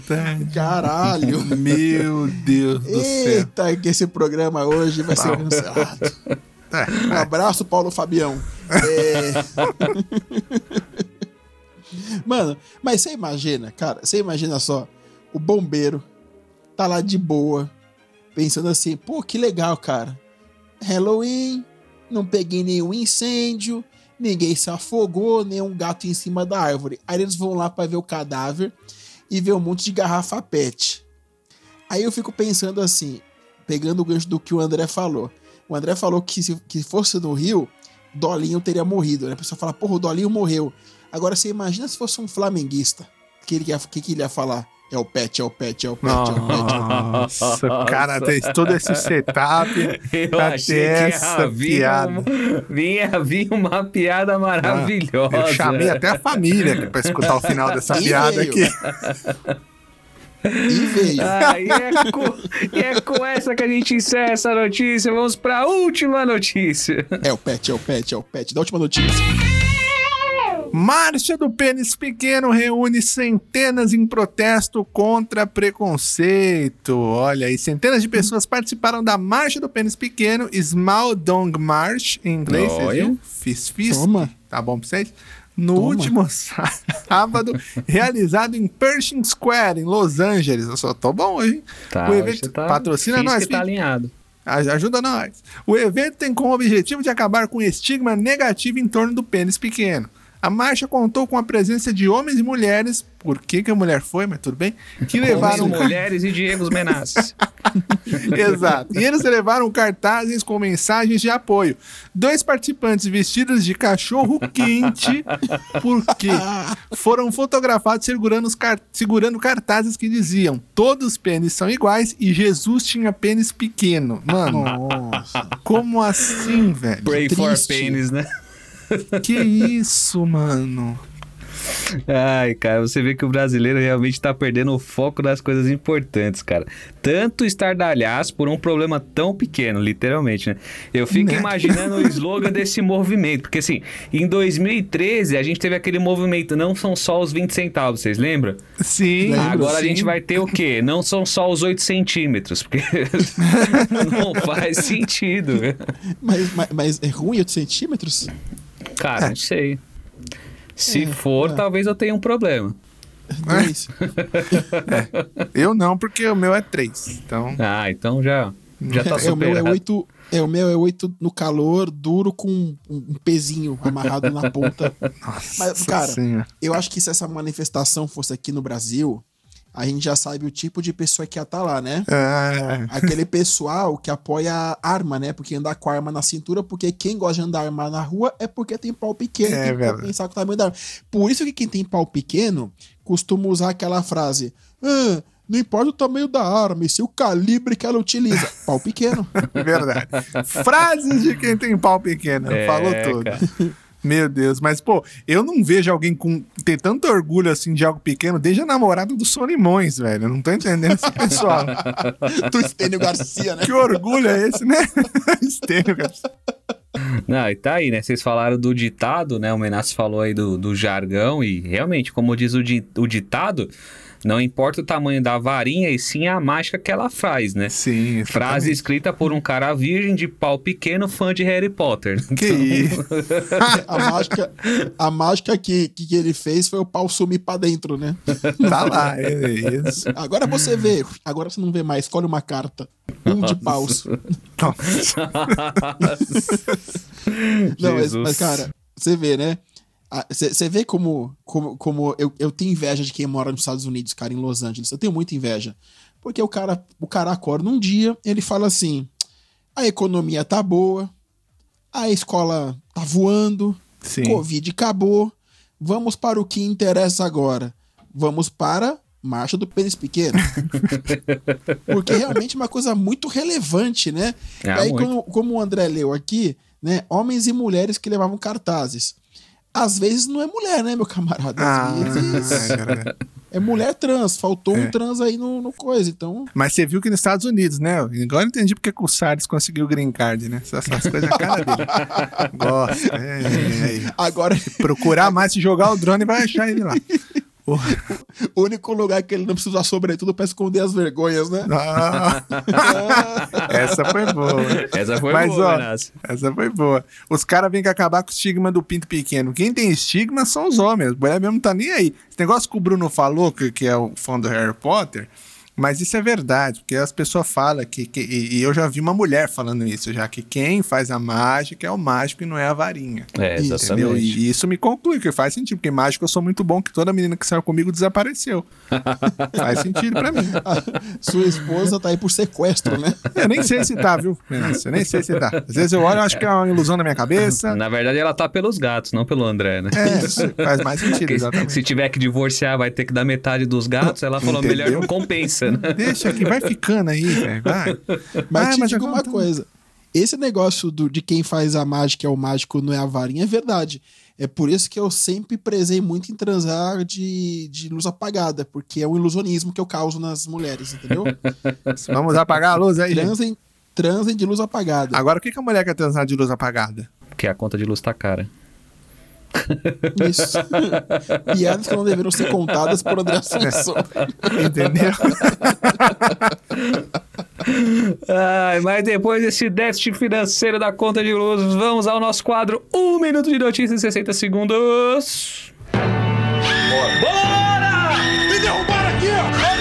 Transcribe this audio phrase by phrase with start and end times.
[0.53, 1.43] Caralho.
[1.57, 3.37] Meu Deus do céu.
[3.39, 5.99] Eita, que esse programa hoje vai ser cancelado.
[7.07, 8.41] Um É, abraço, Paulo Fabião.
[8.69, 9.31] É...
[12.25, 14.87] Mano, mas você imagina, cara, você imagina só,
[15.33, 16.03] o bombeiro
[16.75, 17.69] tá lá de boa,
[18.35, 20.19] pensando assim, pô, que legal, cara.
[20.81, 21.65] Halloween,
[22.09, 23.83] não peguei nenhum incêndio,
[24.19, 26.99] ninguém se afogou, nenhum gato em cima da árvore.
[27.07, 28.71] Aí eles vão lá pra ver o cadáver
[29.29, 31.05] e ver um monte de garrafa pet.
[31.89, 33.21] Aí eu fico pensando assim,
[33.65, 35.31] pegando o gancho do que o André falou.
[35.67, 37.67] O André falou que se que fosse no Rio,
[38.13, 39.33] Dolinho teria morrido, né?
[39.33, 40.71] A pessoa fala, porra, o Dolinho morreu.
[41.15, 43.03] Agora você imagina se fosse um flamenguista.
[43.41, 44.67] O que, ele ia- que, que ele ia falar?
[44.91, 46.79] É o pet, é o pet, é o pet, é o pet.
[46.79, 49.69] Nossa, o cara fez todo esse setup.
[50.13, 52.11] Eu pra achei ter que essa ia vir, piada.
[52.11, 52.23] uma,
[52.69, 55.35] vinha vir uma piada maravilhosa.
[55.37, 58.49] Eu chamei até a família pra escutar o final dessa E piada veio.
[58.51, 58.67] aqui.
[60.45, 61.21] E veio.
[61.23, 65.11] Ah, e, é com, e é com essa que a gente encerra essa notícia.
[65.11, 67.05] Vamos pra última notícia.
[67.23, 68.53] É o pet, é o pet, é o pet.
[68.53, 69.25] Da última notícia.
[70.75, 76.97] Marcha do Pênis Pequeno reúne centenas em protesto contra preconceito.
[76.99, 82.33] Olha aí, centenas de pessoas participaram da Marcha do Pênis Pequeno, Small Dong March, em
[82.33, 83.03] inglês, vocês Olha.
[83.03, 83.19] viram?
[83.23, 83.95] Fiz, fiz.
[83.97, 84.29] Toma.
[84.49, 85.13] Tá bom pra vocês?
[85.55, 85.87] No Toma.
[85.87, 86.27] último
[87.07, 90.65] sábado, realizado em Pershing Square, em Los Angeles.
[90.67, 91.63] Eu só tô bom hoje, hein?
[91.89, 94.11] Tá, o evento tá patrocina nós, que tá alinhado.
[94.45, 95.41] Aj- Ajuda nós.
[95.65, 99.57] O evento tem como objetivo de acabar com o estigma negativo em torno do pênis
[99.57, 100.09] pequeno.
[100.45, 104.01] A marcha contou com a presença de homens e mulheres, por que, que a mulher
[104.01, 104.75] foi, mas tudo bem,
[105.07, 105.65] que levaram...
[105.65, 107.33] Homens, mulheres e Diego Menassi.
[108.37, 108.93] Exato.
[108.97, 111.75] E eles levaram cartazes com mensagens de apoio.
[112.13, 115.25] Dois participantes vestidos de cachorro quente,
[115.81, 116.29] porque
[116.95, 122.31] foram fotografados segurando, os car- segurando cartazes que diziam: todos os pênis são iguais e
[122.33, 124.21] Jesus tinha pênis pequeno.
[124.23, 125.49] Mano, Nossa.
[125.63, 127.03] como assim, velho?
[127.03, 127.67] Pray for Triste.
[127.67, 128.25] penis, né?
[129.23, 130.97] Que isso, mano?
[132.07, 136.43] Ai, cara, você vê que o brasileiro realmente tá perdendo o foco das coisas importantes,
[136.43, 136.65] cara.
[137.01, 140.57] Tanto estardalhaço por um problema tão pequeno, literalmente, né?
[140.93, 141.39] Eu fico Né?
[141.39, 143.81] imaginando o slogan desse movimento, porque assim,
[144.13, 148.57] em 2013 a gente teve aquele movimento, não são só os 20 centavos, vocês lembram?
[148.79, 149.33] Sim.
[149.33, 149.87] Agora a sim.
[149.87, 150.81] gente vai ter o quê?
[150.83, 152.79] Não são só os 8 centímetros, porque
[154.11, 155.53] não faz sentido.
[156.21, 158.27] Mas, mas, mas é ruim 8 centímetros?
[158.97, 159.79] Cara, não sei.
[160.75, 161.53] Se É, for, é.
[161.53, 162.75] talvez eu tenha um problema.
[163.47, 163.87] Dois.
[165.53, 167.07] Eu não, porque o meu é três.
[167.25, 169.69] Então, Ah, então já, já tá é, o meu é superado.
[169.71, 170.07] 8.
[170.31, 174.95] É, o meu é 8 no calor, duro com um, um pezinho amarrado na ponta.
[175.57, 176.47] Mas, nossa cara, senhora.
[176.61, 179.23] Eu acho que se essa manifestação fosse aqui no Brasil,
[179.75, 182.03] a gente já sabe o tipo de pessoa que ia estar lá, né?
[182.07, 185.33] É, Aquele pessoal que apoia arma, né?
[185.33, 188.47] Porque andar com arma na cintura, porque quem gosta de andar arma na rua é
[188.47, 190.75] porque tem pau pequeno, É tem que pensar com o tamanho da arma.
[191.11, 192.71] Por isso que quem tem pau pequeno
[193.03, 197.75] costuma usar aquela frase: "Ah, não importa o tamanho da arma, e se o calibre
[197.75, 198.49] que ela utiliza.
[198.65, 199.27] Pau pequeno.
[199.53, 200.07] Verdade.
[200.63, 202.51] Frases de quem tem pau pequeno.
[202.51, 203.23] É, Falou tudo.
[203.25, 203.39] cara.
[204.05, 207.99] Meu Deus, mas pô, eu não vejo alguém com ter tanto orgulho assim de algo
[207.99, 210.25] pequeno desde a namorada do Solimões, velho.
[210.25, 211.65] Eu não tô entendendo esse pessoal.
[212.51, 213.65] do Estênio Garcia, né?
[213.65, 214.87] que orgulho é esse, né?
[215.41, 216.13] Estênio, cara.
[217.27, 218.01] Não, e tá aí, né?
[218.01, 219.51] Vocês falaram do ditado, né?
[219.53, 223.69] O Menace falou aí do, do jargão, e realmente, como diz o, di- o ditado,
[224.25, 227.69] não importa o tamanho da varinha, e sim a mágica que ela faz, né?
[227.69, 232.19] Sim, Frase escrita por um cara virgem de pau pequeno, fã de Harry Potter.
[232.35, 233.05] Que isso?
[233.87, 234.51] A mágica,
[234.97, 238.15] a mágica que, que, ele fez foi o pau sumir pra dentro, né?
[238.67, 240.09] Tá lá, é isso.
[240.15, 242.89] Agora você vê, agora você não vê mais, escolhe uma carta.
[243.25, 244.05] Um de paus.
[244.59, 245.31] Nossa.
[247.79, 249.57] Não, mas, mas, cara, você vê, né?
[250.15, 253.61] Ah, Você você vê como, como, como eu, eu tenho inveja de quem mora nos
[253.61, 254.89] Estados Unidos, cara, em Los Angeles.
[254.89, 255.75] Eu tenho muita inveja.
[256.21, 259.09] Porque o cara, o cara acorda um dia, ele fala assim:
[259.75, 261.09] a economia tá boa,
[261.91, 264.23] a escola tá voando, Sim.
[264.23, 265.31] Covid acabou,
[265.79, 267.73] vamos para o que interessa agora.
[268.13, 270.39] Vamos para Marcha do Pênis Pequeno.
[271.85, 274.33] Porque realmente é uma coisa muito relevante, né?
[274.63, 275.05] É, e aí, muito.
[275.05, 277.03] como, como o André leu aqui, né?
[277.09, 279.15] Homens e mulheres que levavam cartazes.
[279.75, 281.61] Às vezes não é mulher, né, meu camarada?
[281.61, 283.15] Às Ah, vezes é
[283.51, 284.37] é mulher trans.
[284.37, 284.79] Faltou É.
[284.79, 286.09] um trans aí no, no coisa.
[286.09, 287.99] Então, Mas você viu que nos Estados Unidos, né?
[287.99, 290.61] Agora eu entendi porque que o Salles conseguiu o green card, né?
[290.63, 291.87] Essas, essas coisas a cara dele.
[292.57, 293.15] Gosta.
[293.17, 294.13] É, é, é.
[294.17, 296.95] agora Procurar mais, se jogar o drone, vai achar ele lá.
[297.67, 297.79] O
[298.61, 301.65] único lugar que ele não precisa usar sobretudo pra esconder as vergonhas, né?
[301.71, 302.43] Ah,
[303.73, 304.61] essa foi boa.
[304.93, 306.31] Essa foi Mas, boa, ó.
[306.31, 307.03] Essa foi boa.
[307.27, 309.51] Os caras vêm que acabar com o estigma do pinto pequeno.
[309.51, 311.13] Quem tem estigma são os homens.
[311.13, 312.15] A mulher mesmo não tá nem aí.
[312.29, 315.27] Esse negócio que o Bruno falou, que, que é o fã do Harry Potter,
[315.75, 318.05] mas isso é verdade, porque as pessoas falam que.
[318.05, 321.19] que e, e eu já vi uma mulher falando isso, já que quem faz a
[321.19, 323.25] mágica é o mágico e não é a varinha.
[323.37, 324.09] É, Isso, Entendeu?
[324.09, 324.39] exatamente.
[324.39, 327.11] E isso me conclui, que faz sentido, porque mágico eu sou muito bom, que toda
[327.11, 328.65] menina que saiu comigo desapareceu.
[329.55, 330.47] faz sentido pra mim.
[331.19, 333.13] Sua esposa tá aí por sequestro, né?
[333.35, 334.37] Eu nem sei se tá, viu?
[334.49, 335.63] Eu nem sei se tá.
[335.67, 337.75] Às vezes eu olho e acho que é uma ilusão na minha cabeça.
[337.75, 339.89] Na verdade, ela tá pelos gatos, não pelo André, né?
[339.93, 341.73] É, faz mais sentido, exatamente.
[341.73, 344.23] se tiver que divorciar, vai ter que dar metade dos gatos.
[344.23, 344.85] Ela falou, Entendeu?
[344.85, 345.93] melhor não compensa, né?
[345.93, 347.61] Deixa que vai ficando aí, velho.
[347.63, 347.97] Vai.
[348.49, 349.65] Mas Ah, te mas digo uma tá- coisa.
[350.13, 353.43] Esse negócio do, de quem faz a mágica é o mágico, não é a varinha,
[353.43, 354.01] é verdade.
[354.39, 359.01] É por isso que eu sempre prezei muito em transar de, de luz apagada, porque
[359.01, 361.23] é um ilusionismo que eu causo nas mulheres, entendeu?
[362.07, 363.57] Vamos apagar a luz aí, transem,
[363.93, 365.17] transem de luz apagada.
[365.17, 367.09] Agora, o que, que a mulher quer transar de luz apagada?
[367.29, 368.49] Porque a conta de luz tá cara.
[370.29, 370.57] Isso.
[371.55, 373.95] Piadas que não deveriam ser contadas por André Assunção.
[374.63, 375.11] Entendeu?
[378.27, 383.19] Ai, mas depois desse déficit financeiro da conta de luz, vamos ao nosso quadro 1
[383.19, 385.73] minuto de notícias em 60 segundos.
[387.21, 388.17] Bora!
[388.49, 389.27] Me derrubaram aqui,
[389.71, 389.74] ó!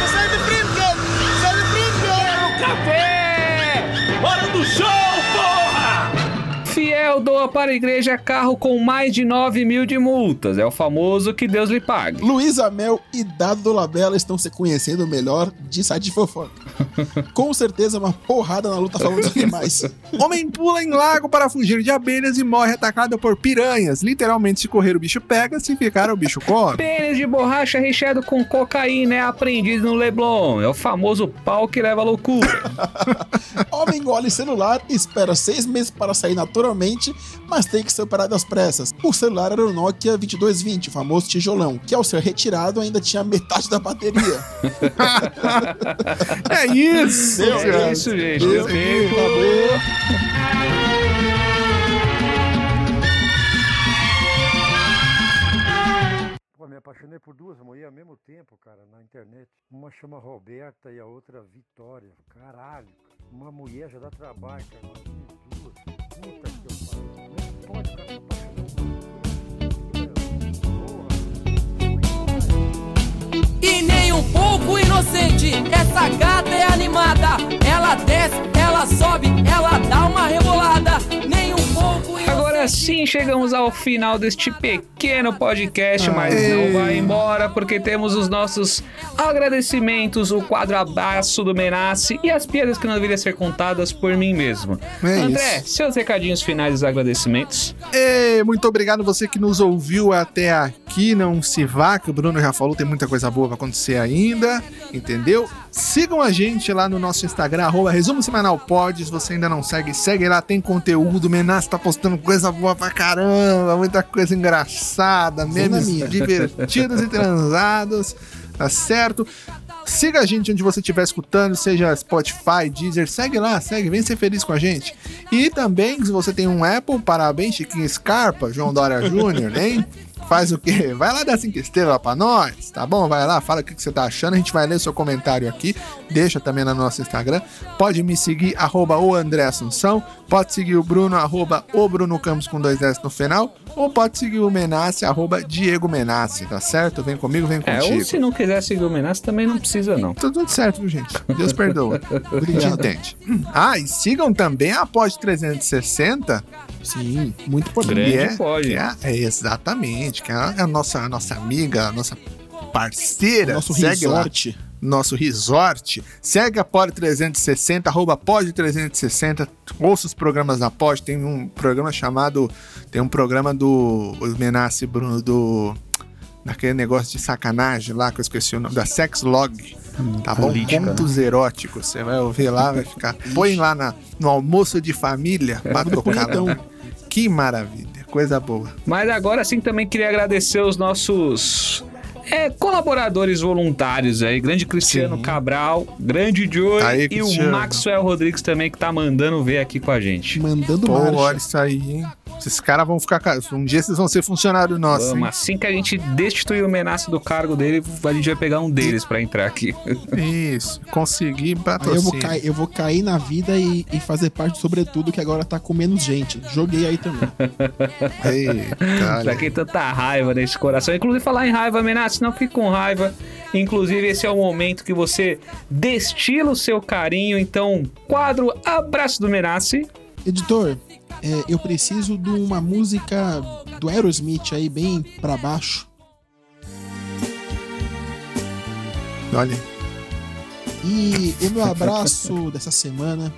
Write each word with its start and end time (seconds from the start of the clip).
Porra! 7.05 7.14
Fiel 7.14 7.21
doa 7.21 7.49
para 7.49 7.71
a 7.71 7.75
igreja 7.75 8.17
carro 8.17 8.57
com 8.57 8.79
mais 8.79 9.12
de 9.12 9.25
9 9.25 9.64
mil 9.64 9.85
de 9.85 9.99
multas. 9.99 10.57
É 10.57 10.64
o 10.64 10.71
famoso 10.71 11.35
que 11.35 11.47
Deus 11.47 11.69
lhe 11.69 11.81
pague. 11.81 12.23
Luísa 12.23 12.71
Mel 12.71 13.01
e 13.12 13.23
Dado 13.23 13.61
Dolabella 13.61 14.17
estão 14.17 14.38
se 14.38 14.51
conhecendo 14.51 15.07
melhor 15.07 15.53
de 15.69 15.85
site 15.85 16.05
de 16.05 16.12
fofoca. 16.12 16.51
Com 17.35 17.53
certeza, 17.53 17.99
uma 17.99 18.12
porrada 18.12 18.71
na 18.71 18.79
luta 18.79 18.99
falando 18.99 19.21
dos 19.21 19.37
animais. 19.37 19.85
Homem 20.19 20.49
pula 20.49 20.83
em 20.83 20.90
lago 20.90 21.29
para 21.29 21.49
fugir 21.49 21.83
de 21.83 21.90
abelhas 21.90 22.38
e 22.38 22.45
morre 22.45 22.73
atacado 22.73 23.19
por 23.19 23.37
piranhas. 23.37 24.03
Literalmente, 24.03 24.61
se 24.61 24.69
correr 24.69 24.97
o 24.97 25.01
bicho 25.01 25.21
pega, 25.21 25.61
se 25.61 25.77
ficar 25.77 26.11
o 26.11 26.17
bicho 26.17 26.40
come. 26.40 26.77
Pênis 26.77 27.17
de 27.17 27.27
borracha 27.27 27.79
recheado 27.79 28.23
com 28.23 28.45
cocaína 28.45 29.14
é 29.14 29.21
aprendido 29.21 29.87
no 29.87 29.95
Leblon. 29.95 30.61
É 30.61 30.69
o 30.69 30.75
famoso 30.75 31.29
pau 31.29 31.69
que 31.69 31.83
leva 31.83 32.01
à 32.01 32.05
loucura. 32.05 32.49
Homem 33.71 33.99
engole 33.99 34.31
celular 34.31 34.81
e 34.88 34.95
espera 34.95 35.35
seis 35.35 35.67
meses 35.67 35.90
para 35.90 36.14
sair 36.14 36.35
naturalmente, 36.35 36.93
mas 37.48 37.66
tem 37.66 37.83
que 37.83 37.92
ser 37.92 38.02
operado 38.02 38.35
às 38.35 38.44
pressas. 38.44 38.92
O 39.02 39.12
celular 39.12 39.52
era 39.52 39.64
o 39.64 39.72
Nokia 39.72 40.16
2220, 40.16 40.88
o 40.88 40.92
famoso 40.92 41.28
tijolão, 41.28 41.78
que 41.78 41.94
ao 41.94 42.04
ser 42.04 42.20
retirado 42.22 42.80
ainda 42.80 43.00
tinha 43.00 43.24
metade 43.24 43.68
da 43.68 43.78
bateria. 43.78 44.22
É 46.50 46.66
isso! 46.66 47.40
Meu 47.40 47.59
é 47.59 47.92
isso, 47.92 48.11
gente. 48.16 48.46
Deu 48.46 48.66
tempo. 48.66 49.14
Pô, 56.57 56.66
me 56.68 56.76
apaixonei 56.76 57.18
por 57.18 57.35
duas 57.35 57.59
mulheres 57.61 57.88
ao 57.88 57.92
mesmo 57.92 58.16
tempo, 58.16 58.57
cara, 58.59 58.85
na 58.90 59.02
internet. 59.02 59.48
Uma 59.70 59.90
chama 59.90 60.18
Roberta 60.18 60.92
e 60.92 60.98
a 60.98 61.07
outra 61.07 61.42
Vitória. 61.42 62.12
Caralho, 62.28 62.88
cara. 62.88 63.30
uma 63.30 63.50
mulher 63.50 63.90
já 63.90 63.98
dá 63.98 64.11
trabalho, 64.11 64.64
cara. 64.66 64.87
Imagina 64.87 65.26
duas. 65.50 65.74
Puta 66.14 66.50
Essa 75.52 76.09
gata 76.09 76.48
é 76.48 76.62
animada. 76.62 77.37
Ela 77.66 77.94
desce, 77.96 78.40
Sim 82.85 83.07
chegamos 83.07 83.55
ao 83.55 83.70
final 83.70 84.18
deste 84.18 84.51
pequeno 84.51 85.33
podcast, 85.33 86.11
mas 86.11 86.35
não 86.51 86.70
vai 86.75 86.99
embora 86.99 87.49
porque 87.49 87.81
temos 87.81 88.14
os 88.14 88.29
nossos 88.29 88.85
agradecimentos, 89.16 90.31
o 90.31 90.42
quadro 90.42 90.77
abraço 90.77 91.42
do 91.42 91.55
Menace 91.55 92.20
e 92.23 92.31
as 92.31 92.44
piadas 92.44 92.77
que 92.77 92.87
não 92.87 92.92
deveriam 92.92 93.16
ser 93.16 93.33
contadas 93.37 93.90
por 93.90 94.14
mim 94.18 94.35
mesmo. 94.35 94.79
É 95.03 95.07
André, 95.07 95.59
isso. 95.61 95.68
seus 95.68 95.97
recadinhos 95.97 96.42
finais 96.42 96.75
dos 96.75 96.85
agradecimentos. 96.85 97.75
Ei, 97.90 98.44
muito 98.44 98.68
obrigado 98.68 99.03
você 99.03 99.27
que 99.27 99.38
nos 99.38 99.61
ouviu 99.61 100.12
até 100.12 100.53
aqui. 100.53 101.14
Não 101.14 101.40
se 101.40 101.64
vá, 101.64 101.99
que 101.99 102.11
o 102.11 102.12
Bruno 102.12 102.38
já 102.38 102.53
falou, 102.53 102.77
tem 102.77 102.87
muita 102.87 103.09
coisa 103.09 103.31
boa 103.31 103.47
pra 103.49 103.55
acontecer 103.55 103.97
ainda, 103.97 104.62
entendeu? 104.92 105.49
Sigam 105.76 106.22
a 106.22 106.30
gente 106.30 106.72
lá 106.72 106.88
no 106.88 107.00
nosso 107.00 107.26
Instagram, 107.26 107.64
arroba 107.64 107.90
Resumo 107.90 108.22
Semanal 108.22 108.56
Pod. 108.56 109.04
Se 109.04 109.10
você 109.10 109.32
ainda 109.32 109.48
não 109.48 109.60
segue, 109.60 109.92
segue 109.92 110.28
lá, 110.28 110.40
tem 110.40 110.60
conteúdo. 110.60 111.28
Menace 111.28 111.68
tá 111.68 111.76
postando 111.76 112.16
coisa 112.16 112.52
boa 112.52 112.76
pra 112.76 112.92
caramba, 112.92 113.76
muita 113.76 114.00
coisa 114.00 114.37
engraçada, 114.37 115.44
memes 115.44 115.88
divertidos 116.08 117.00
e 117.00 117.08
transados, 117.08 118.14
tá 118.56 118.68
certo? 118.68 119.26
Siga 119.84 120.20
a 120.20 120.26
gente 120.26 120.52
onde 120.52 120.62
você 120.62 120.78
estiver 120.78 121.02
escutando, 121.02 121.56
seja 121.56 121.94
Spotify, 121.96 122.70
Deezer, 122.72 123.10
segue 123.10 123.40
lá, 123.40 123.60
segue, 123.60 123.90
vem 123.90 124.00
ser 124.00 124.16
feliz 124.16 124.44
com 124.44 124.52
a 124.52 124.58
gente. 124.60 124.94
E 125.32 125.50
também, 125.50 126.02
se 126.04 126.12
você 126.12 126.32
tem 126.32 126.46
um 126.46 126.62
Apple, 126.62 127.00
parabéns, 127.00 127.56
Chiquinho 127.56 127.88
Scarpa, 127.88 128.52
João 128.52 128.72
Dória 128.72 129.02
Júnior, 129.10 129.56
hein? 129.58 129.84
Faz 130.29 130.53
o 130.53 130.59
quê? 130.59 130.94
Vai 130.96 131.12
lá 131.12 131.22
dar 131.24 131.37
cinco 131.38 131.59
estrelas 131.59 131.98
pra 131.98 132.14
nós, 132.16 132.70
tá 132.70 132.87
bom? 132.87 133.09
Vai 133.09 133.27
lá, 133.27 133.40
fala 133.40 133.61
o 133.61 133.64
que 133.64 133.74
que 133.74 133.83
você 133.83 133.92
tá 133.92 134.05
achando, 134.05 134.35
a 134.35 134.37
gente 134.37 134.53
vai 134.53 134.66
ler 134.66 134.79
seu 134.81 134.92
comentário 134.92 135.48
aqui, 135.48 135.74
deixa 136.11 136.40
também 136.40 136.64
no 136.64 136.74
nosso 136.74 137.03
Instagram. 137.03 137.40
Pode 137.79 138.03
me 138.03 138.16
seguir, 138.16 138.55
arroba 138.57 138.96
o 138.98 139.14
André 139.14 139.44
Assunção, 139.44 140.03
pode 140.29 140.55
seguir 140.55 140.77
o 140.77 140.83
Bruno, 140.83 141.16
arroba 141.16 141.64
o 141.74 141.88
Bruno 141.88 142.18
Campos 142.18 142.46
com 142.48 142.61
dois 142.61 142.81
S 142.81 142.98
no 143.05 143.11
final, 143.11 143.55
ou 143.77 143.90
pode 143.90 144.18
seguir 144.18 144.38
o 144.38 144.50
Menace, 144.50 145.05
arroba 145.05 145.42
Diego 145.42 145.88
Menace, 145.88 146.46
tá 146.46 146.61
certo? 146.61 147.03
Vem 147.03 147.16
comigo, 147.16 147.46
vem 147.46 147.59
É, 147.66 147.77
contigo. 147.79 147.94
ou 147.98 148.05
se 148.05 148.18
não 148.18 148.33
quiser 148.33 148.62
seguir 148.62 148.85
o 148.85 148.90
Menace, 148.90 149.20
também 149.20 149.46
não 149.46 149.59
precisa 149.59 149.98
não. 149.98 150.14
Tá 150.14 150.31
tudo 150.31 150.48
certo, 150.48 150.81
viu, 150.81 150.88
gente? 150.88 151.12
Deus 151.37 151.53
perdoa. 151.55 152.00
A 152.33 152.50
gente 152.50 152.66
entende. 152.66 153.16
Ah, 153.53 153.79
e 153.79 153.87
sigam 153.87 154.33
também 154.33 154.72
a 154.72 154.87
Pod 154.87 155.18
360. 155.18 156.42
Sim, 156.83 157.33
muito 157.46 157.70
importante. 157.70 157.94
Grande 157.94 158.18
é, 158.18 158.37
pod. 158.37 158.66
que 158.68 158.74
é, 158.74 158.90
é, 159.03 159.16
exatamente, 159.16 160.04
que 160.11 160.33
é 160.33 160.35
a, 160.35 160.64
a 160.64 160.67
nossa, 160.67 161.01
a 161.01 161.09
nossa 161.09 161.35
amiga, 161.35 161.88
a 161.88 161.93
nossa 161.93 162.17
parceira. 162.73 163.55
Nosso 163.55 163.73
Segue 163.73 164.07
lá. 164.07 164.19
resort. 164.19 164.59
Nosso 164.81 165.17
resort. 165.17 166.03
Segue 166.21 166.59
a 166.59 166.64
Pod 166.64 166.93
360, 166.93 167.88
arroba 167.88 168.17
Pod 168.17 168.53
360. 168.53 169.49
Ouça 169.79 170.07
os 170.07 170.12
programas 170.14 170.59
da 170.59 170.71
Pod. 170.71 171.03
Tem 171.03 171.25
um 171.25 171.49
programa 171.49 171.90
chamado. 171.90 172.51
Tem 172.90 173.01
um 173.01 173.09
programa 173.09 173.55
do 173.55 174.14
Menace 174.38 174.87
Bruno 174.87 175.23
do. 175.23 175.75
Daquele 176.45 176.75
negócio 176.75 177.17
de 177.17 177.25
sacanagem 177.25 177.95
lá, 177.95 178.12
que 178.12 178.21
eu 178.21 178.23
esqueci 178.23 178.55
o 178.55 178.61
nome, 178.61 178.75
da 178.75 178.85
Sex 178.85 179.23
Log. 179.23 179.57
Tá 180.23 180.35
bom? 180.35 180.49
política, 180.49 180.79
né? 180.79 180.88
Contos 180.88 181.17
eróticos. 181.17 181.87
Você 181.87 182.03
vai 182.03 182.19
ouvir 182.19 182.51
lá, 182.51 182.71
vai 182.71 182.85
ficar. 182.85 183.14
Põe 183.35 183.57
lá 183.57 183.75
na, 183.75 183.95
no 184.21 184.29
almoço 184.29 184.79
de 184.79 184.93
família 184.93 185.61
pra 185.62 185.85
tocar. 185.87 186.27
lá. 186.35 186.59
Que 187.09 187.31
maravilha, 187.31 188.04
coisa 188.14 188.38
boa. 188.38 188.72
Mas 188.87 189.11
agora 189.11 189.44
sim 189.44 189.61
também 189.61 189.88
queria 189.88 190.09
agradecer 190.09 190.61
os 190.61 190.77
nossos 190.77 191.85
é, 192.31 192.48
colaboradores 192.48 193.40
voluntários 193.40 194.22
aí. 194.22 194.40
Grande 194.40 194.64
Cristiano 194.64 195.16
Sim. 195.16 195.22
Cabral, 195.22 195.85
grande 195.98 196.48
Joey 196.50 196.85
Aí, 196.85 197.09
e 197.11 197.20
o 197.20 197.50
Maxwell 197.50 198.05
Rodrigues 198.05 198.40
também 198.40 198.70
que 198.70 198.79
tá 198.79 198.92
mandando 198.92 199.42
ver 199.42 199.59
aqui 199.59 199.81
com 199.81 199.90
a 199.90 200.00
gente. 200.00 200.38
Mandando 200.38 200.87
Pô, 200.87 200.92
marcha. 200.92 201.16
olha 201.16 201.37
isso 201.37 201.59
aí, 201.59 201.83
hein? 201.90 202.07
Esses 202.46 202.61
caras 202.61 202.87
vão 202.87 202.98
ficar. 203.00 203.20
ca- 203.20 203.38
Um 203.52 203.64
dia 203.64 203.83
vocês 203.83 203.96
vão 203.98 204.09
ser 204.09 204.22
funcionário 204.22 204.78
nosso. 204.78 205.09
Vamos, 205.11 205.22
hein? 205.22 205.28
assim 205.28 205.59
que 205.59 205.66
a 205.66 205.72
gente 205.72 205.96
destituir 205.98 206.64
o 206.64 206.68
Menace 206.68 207.11
do 207.11 207.20
cargo 207.20 207.57
dele, 207.57 207.83
a 208.04 208.12
gente 208.12 208.26
vai 208.26 208.37
pegar 208.37 208.61
um 208.61 208.70
deles 208.70 209.04
pra 209.04 209.20
entrar 209.20 209.46
aqui. 209.46 209.74
Isso. 210.16 210.80
Conseguir 210.90 211.44
Aí 211.44 211.50
eu 211.50 211.57
vou, 211.57 211.64
patrocínio. 211.64 212.20
cair, 212.20 212.46
eu 212.46 212.52
vou 212.52 212.66
cair 212.66 213.02
na 213.02 213.18
vida 213.18 213.57
e, 213.57 213.85
e 213.92 214.00
fazer 214.00 214.30
parte 214.30 214.52
do 214.54 214.59
sobretudo 214.59 215.11
que 215.12 215.20
agora 215.20 215.44
tá 215.44 215.59
com 215.59 215.72
menos 215.74 216.02
gente. 216.02 216.40
Joguei 216.52 216.87
aí 216.87 216.98
também. 216.98 217.28
Eita, 218.24 219.24
Já 219.24 219.37
que 219.37 219.50
tanta 219.50 219.80
raiva 219.92 220.35
nesse 220.35 220.59
coração. 220.59 220.94
Inclusive, 220.94 221.22
falar 221.24 221.46
em 221.46 221.50
raiva, 221.52 221.83
Menace, 221.83 222.22
não 222.22 222.33
fique 222.33 222.52
com 222.54 222.68
raiva. 222.70 223.12
Inclusive, 223.52 224.07
esse 224.07 224.26
é 224.26 224.30
o 224.30 224.37
momento 224.37 224.85
que 224.85 224.92
você 224.94 225.38
destila 225.70 226.50
o 226.52 226.57
seu 226.57 226.80
carinho. 226.80 227.38
Então, 227.38 227.83
quadro 228.07 228.52
Abraço 228.64 229.20
do 229.20 229.28
Menace. 229.28 229.87
Editor, 230.26 230.76
é, 231.24 231.44
eu 231.48 231.58
preciso 231.58 232.18
de 232.18 232.28
uma 232.28 232.60
música 232.60 233.40
do 233.80 233.88
Aerosmith 233.88 234.52
aí 234.52 234.68
bem 234.68 235.00
pra 235.22 235.38
baixo. 235.38 235.88
olha. 239.34 239.58
E 240.84 241.34
o 241.46 241.50
meu 241.50 241.64
abraço 241.64 242.50
dessa 242.52 242.70
semana 242.70 243.32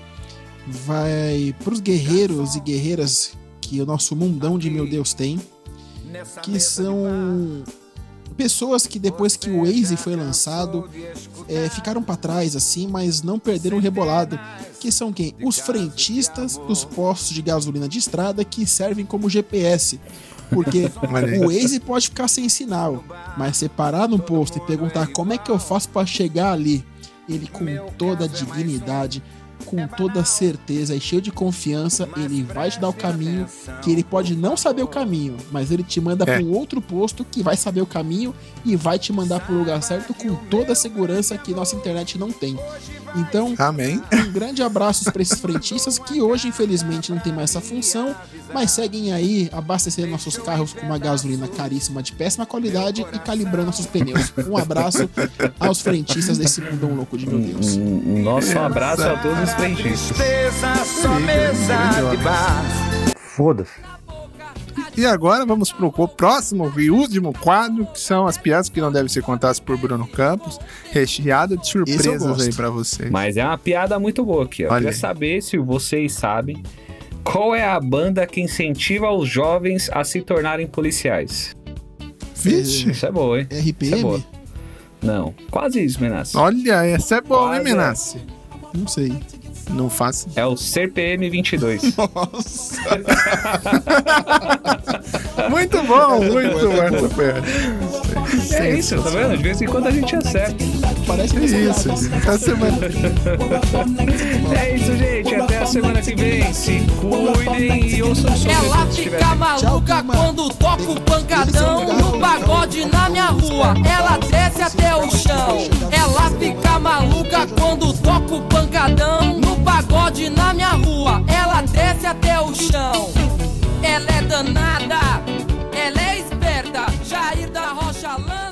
vai 0.67 1.55
pros 1.63 1.79
guerreiros 1.79 2.57
e 2.57 2.61
guerreiras 2.61 3.35
que 3.61 3.81
o 3.81 3.87
nosso 3.87 4.17
mundão 4.17 4.59
de 4.59 4.69
meu 4.69 4.89
Deus 4.89 5.15
tem, 5.15 5.41
que 6.43 6.59
são 6.59 7.05
pessoas 8.37 8.87
que 8.87 8.99
depois 8.99 9.37
que 9.37 9.51
o 9.51 9.65
Waze 9.65 9.97
foi 9.97 10.15
lançado 10.15 10.89
é, 11.49 11.69
ficaram 11.69 12.03
pra 12.03 12.17
trás 12.17 12.55
assim, 12.55 12.87
mas 12.87 13.23
não 13.23 13.39
perderam 13.39 13.79
o 13.79 13.81
rebolado, 13.81 14.39
que 14.79 14.93
são 14.93 15.13
quem? 15.13 15.35
Os 15.43 15.59
frentistas 15.59 16.57
dos 16.57 16.85
postos 16.85 17.35
de 17.35 17.43
gasolina 17.43 17.89
de 17.89 17.99
estrada 17.99 18.45
que 18.45 18.67
servem 18.67 19.05
como 19.05 19.31
GPS. 19.31 20.01
Porque 20.51 20.91
o 21.43 21.49
Waze 21.49 21.81
pode 21.81 22.09
ficar 22.09 22.29
sem 22.29 22.49
sinal, 22.49 23.05
mas 23.37 23.57
você 23.57 23.69
parar 23.69 24.09
no 24.09 24.19
posto 24.19 24.59
e 24.59 24.67
perguntar 24.67 25.09
como 25.09 25.33
é 25.33 25.39
que 25.39 25.51
eu 25.51 25.59
faço 25.59 25.89
pra 25.89 26.07
chegar 26.07 26.53
ali, 26.53 26.85
ele 27.29 27.49
com 27.49 27.65
toda 27.99 28.25
a 28.25 28.29
dignidade, 28.29 29.23
com 29.67 29.87
toda 29.89 30.21
a 30.21 30.25
certeza 30.25 30.95
e 30.95 31.01
cheio 31.01 31.21
de 31.21 31.31
confiança, 31.33 32.09
ele 32.17 32.43
vai 32.43 32.71
te 32.71 32.79
dar 32.81 32.89
o 32.89 32.93
caminho 32.93 33.47
que 33.83 33.91
ele 33.91 34.05
pode 34.05 34.35
não 34.37 34.57
saber 34.57 34.83
o 34.83 34.87
caminho, 34.89 35.37
mas 35.51 35.71
ele 35.71 35.83
te 35.83 36.01
manda 36.01 36.25
É. 36.25 36.37
para 36.37 36.45
um 36.45 36.53
outro 36.53 36.81
posto 36.81 37.25
que 37.25 37.43
vai 37.43 37.57
saber 37.57 37.81
o 37.81 37.87
caminho 37.87 38.35
e 38.65 38.77
vai 38.77 38.99
te 38.99 39.13
mandar 39.13 39.41
pro 39.41 39.55
lugar 39.59 39.83
certo 39.83 40.15
com 40.15 40.35
toda 40.49 40.73
a 40.73 40.77
segurança 40.77 41.37
que 41.37 41.53
nossa 41.53 41.75
internet 41.77 42.17
não 42.19 42.31
tem. 42.31 42.57
Então, 43.15 43.55
Amém. 43.59 44.01
um 44.13 44.33
grande 44.33 44.63
abraço 44.63 45.11
para 45.11 45.23
esses 45.23 45.41
frentistas 45.41 45.99
que 45.99 46.21
hoje, 46.21 46.49
infelizmente, 46.49 47.11
não 47.11 47.19
tem 47.19 47.33
mais 47.33 47.51
essa 47.51 47.61
função, 47.61 48.15
mas 48.53 48.71
seguem 48.73 49.13
aí 49.13 49.49
abastecendo 49.53 50.09
nossos 50.09 50.37
carros 50.37 50.73
com 50.75 50.85
uma 50.87 50.99
gasolina 50.99 51.49
caríssima 51.49 52.03
de 52.03 52.13
péssima 52.13 52.45
qualidade 52.45 53.07
e 53.13 53.19
calibrando 53.19 53.67
nossos 53.67 53.87
pneus. 53.87 54.33
Um 54.49 54.57
abraço 54.57 55.09
aos 55.59 55.81
frentistas 55.81 56.37
desse 56.39 56.61
mundão 56.61 56.95
louco 56.95 57.17
de 57.17 57.27
meu 57.27 57.39
Deus. 57.39 57.77
Um 57.77 58.23
nosso 58.23 58.59
abraço 58.59 59.03
a 59.03 59.17
todos 59.17 59.53
mesa 61.21 62.11
de 62.11 62.17
bar. 62.19 62.65
Foda-se. 63.17 63.73
E 64.97 65.05
agora 65.05 65.45
vamos 65.45 65.73
pro 65.73 65.91
próximo 66.09 66.73
e 66.79 66.91
último 66.91 67.33
quadro, 67.33 67.87
que 67.87 68.01
são 68.01 68.27
as 68.27 68.39
piadas 68.39 68.69
que 68.69 68.81
não 68.81 68.91
devem 68.91 69.09
ser 69.09 69.23
contadas 69.23 69.61
por 69.61 69.77
Bruno 69.77 70.07
Campos, 70.07 70.59
recheado 70.91 71.57
de 71.57 71.69
surpresas 71.69 72.41
aí 72.41 72.55
pra 72.55 72.71
vocês. 72.71 73.11
Mas 73.11 73.37
é 73.37 73.45
uma 73.45 73.59
piada 73.59 73.99
muito 73.99 74.25
boa 74.25 74.45
aqui, 74.45 74.65
ó. 74.65 74.69
Olha 74.73 74.79
Queria 74.87 74.93
saber 74.93 75.43
se 75.43 75.59
vocês 75.59 76.15
sabem 76.15 76.63
qual 77.25 77.55
é 77.55 77.65
a 77.65 77.79
banda 77.81 78.27
que 78.27 78.41
incentiva 78.41 79.11
os 79.11 79.29
jovens 79.29 79.91
a 79.93 80.03
se 80.05 80.23
tornarem 80.23 80.67
policiais. 80.67 81.55
Vixe, 82.35 82.91
Isso 82.91 83.05
é 83.07 83.11
boa, 83.11 83.41
hein? 83.41 83.49
Isso 83.51 83.61
é 83.61 83.71
RPM? 83.71 84.03
boa. 84.03 84.25
Não, 85.03 85.35
quase 85.51 85.85
isso, 85.85 86.01
Menace. 86.01 86.37
olha, 86.37 86.87
essa 86.87 87.17
é 87.17 87.21
boa, 87.21 87.57
hein, 87.57 87.63
Quase 87.63 87.71
é. 87.71 87.75
Menace? 87.75 88.19
Não 88.75 88.87
sei. 88.89 89.13
Não 89.71 89.91
faço. 89.91 90.29
É 90.37 90.45
o 90.47 90.57
CPM 90.57 91.29
22. 91.29 91.97
Nossa. 91.97 92.77
Muito 95.51 95.83
bom, 95.85 96.21
muito 96.25 96.59
bom. 96.59 96.83
essa 96.83 97.09
foi. 97.11 98.06
É 98.53 98.71
isso, 98.79 99.01
tá 99.03 99.11
vendo? 99.11 99.37
De 99.37 99.43
vez 99.43 99.63
em 99.63 99.67
quando 99.67 99.87
a 99.87 99.91
gente 99.91 100.17
acerta. 100.17 100.65
Parece 101.07 101.35
que 101.35 101.45
Isso, 101.45 101.89
essa 101.91 102.39
semana. 102.39 102.79
É 104.59 104.75
isso, 104.75 104.97
gente. 104.97 105.35
Até 105.35 105.59
a 105.59 105.67
semana 105.67 106.03
que 106.03 106.15
vem. 106.15 106.53
Se 106.53 106.81
cuidem 107.01 107.89
e 107.89 108.03
ouçam 108.03 108.33
o 108.33 108.37
som 108.37 108.49
Ela 108.49 108.87
fica 108.87 109.35
maluca 109.35 110.03
quando 110.03 110.49
toca 110.55 110.83
o 110.83 111.01
pancadão 111.01 111.85
no 111.93 112.19
pagode 112.19 112.85
na 112.87 113.09
minha 113.09 113.27
rua. 113.27 113.75
Ela 113.89 114.19
desce 114.19 114.63
até 114.63 114.95
o 114.97 115.11
chão. 115.11 115.59
Ela 115.93 116.31
fica 116.39 116.79
maluca 116.79 117.47
quando 117.47 117.93
toca 117.95 118.35
o 118.35 118.43
pancadão 118.43 119.39
no 119.39 119.57
pagode 119.61 120.29
na 120.31 120.53
minha 120.53 120.71
rua. 120.71 121.23
Ela 121.29 121.63
desce 121.63 122.07
até 122.07 122.41
o 122.41 122.55
chão. 122.55 123.11
Ela 123.83 124.11
é 124.11 124.23
danada, 124.23 125.23
Jair 127.09 127.49
da 127.51 127.73
Rocha 127.73 128.17
Lã. 128.19 128.46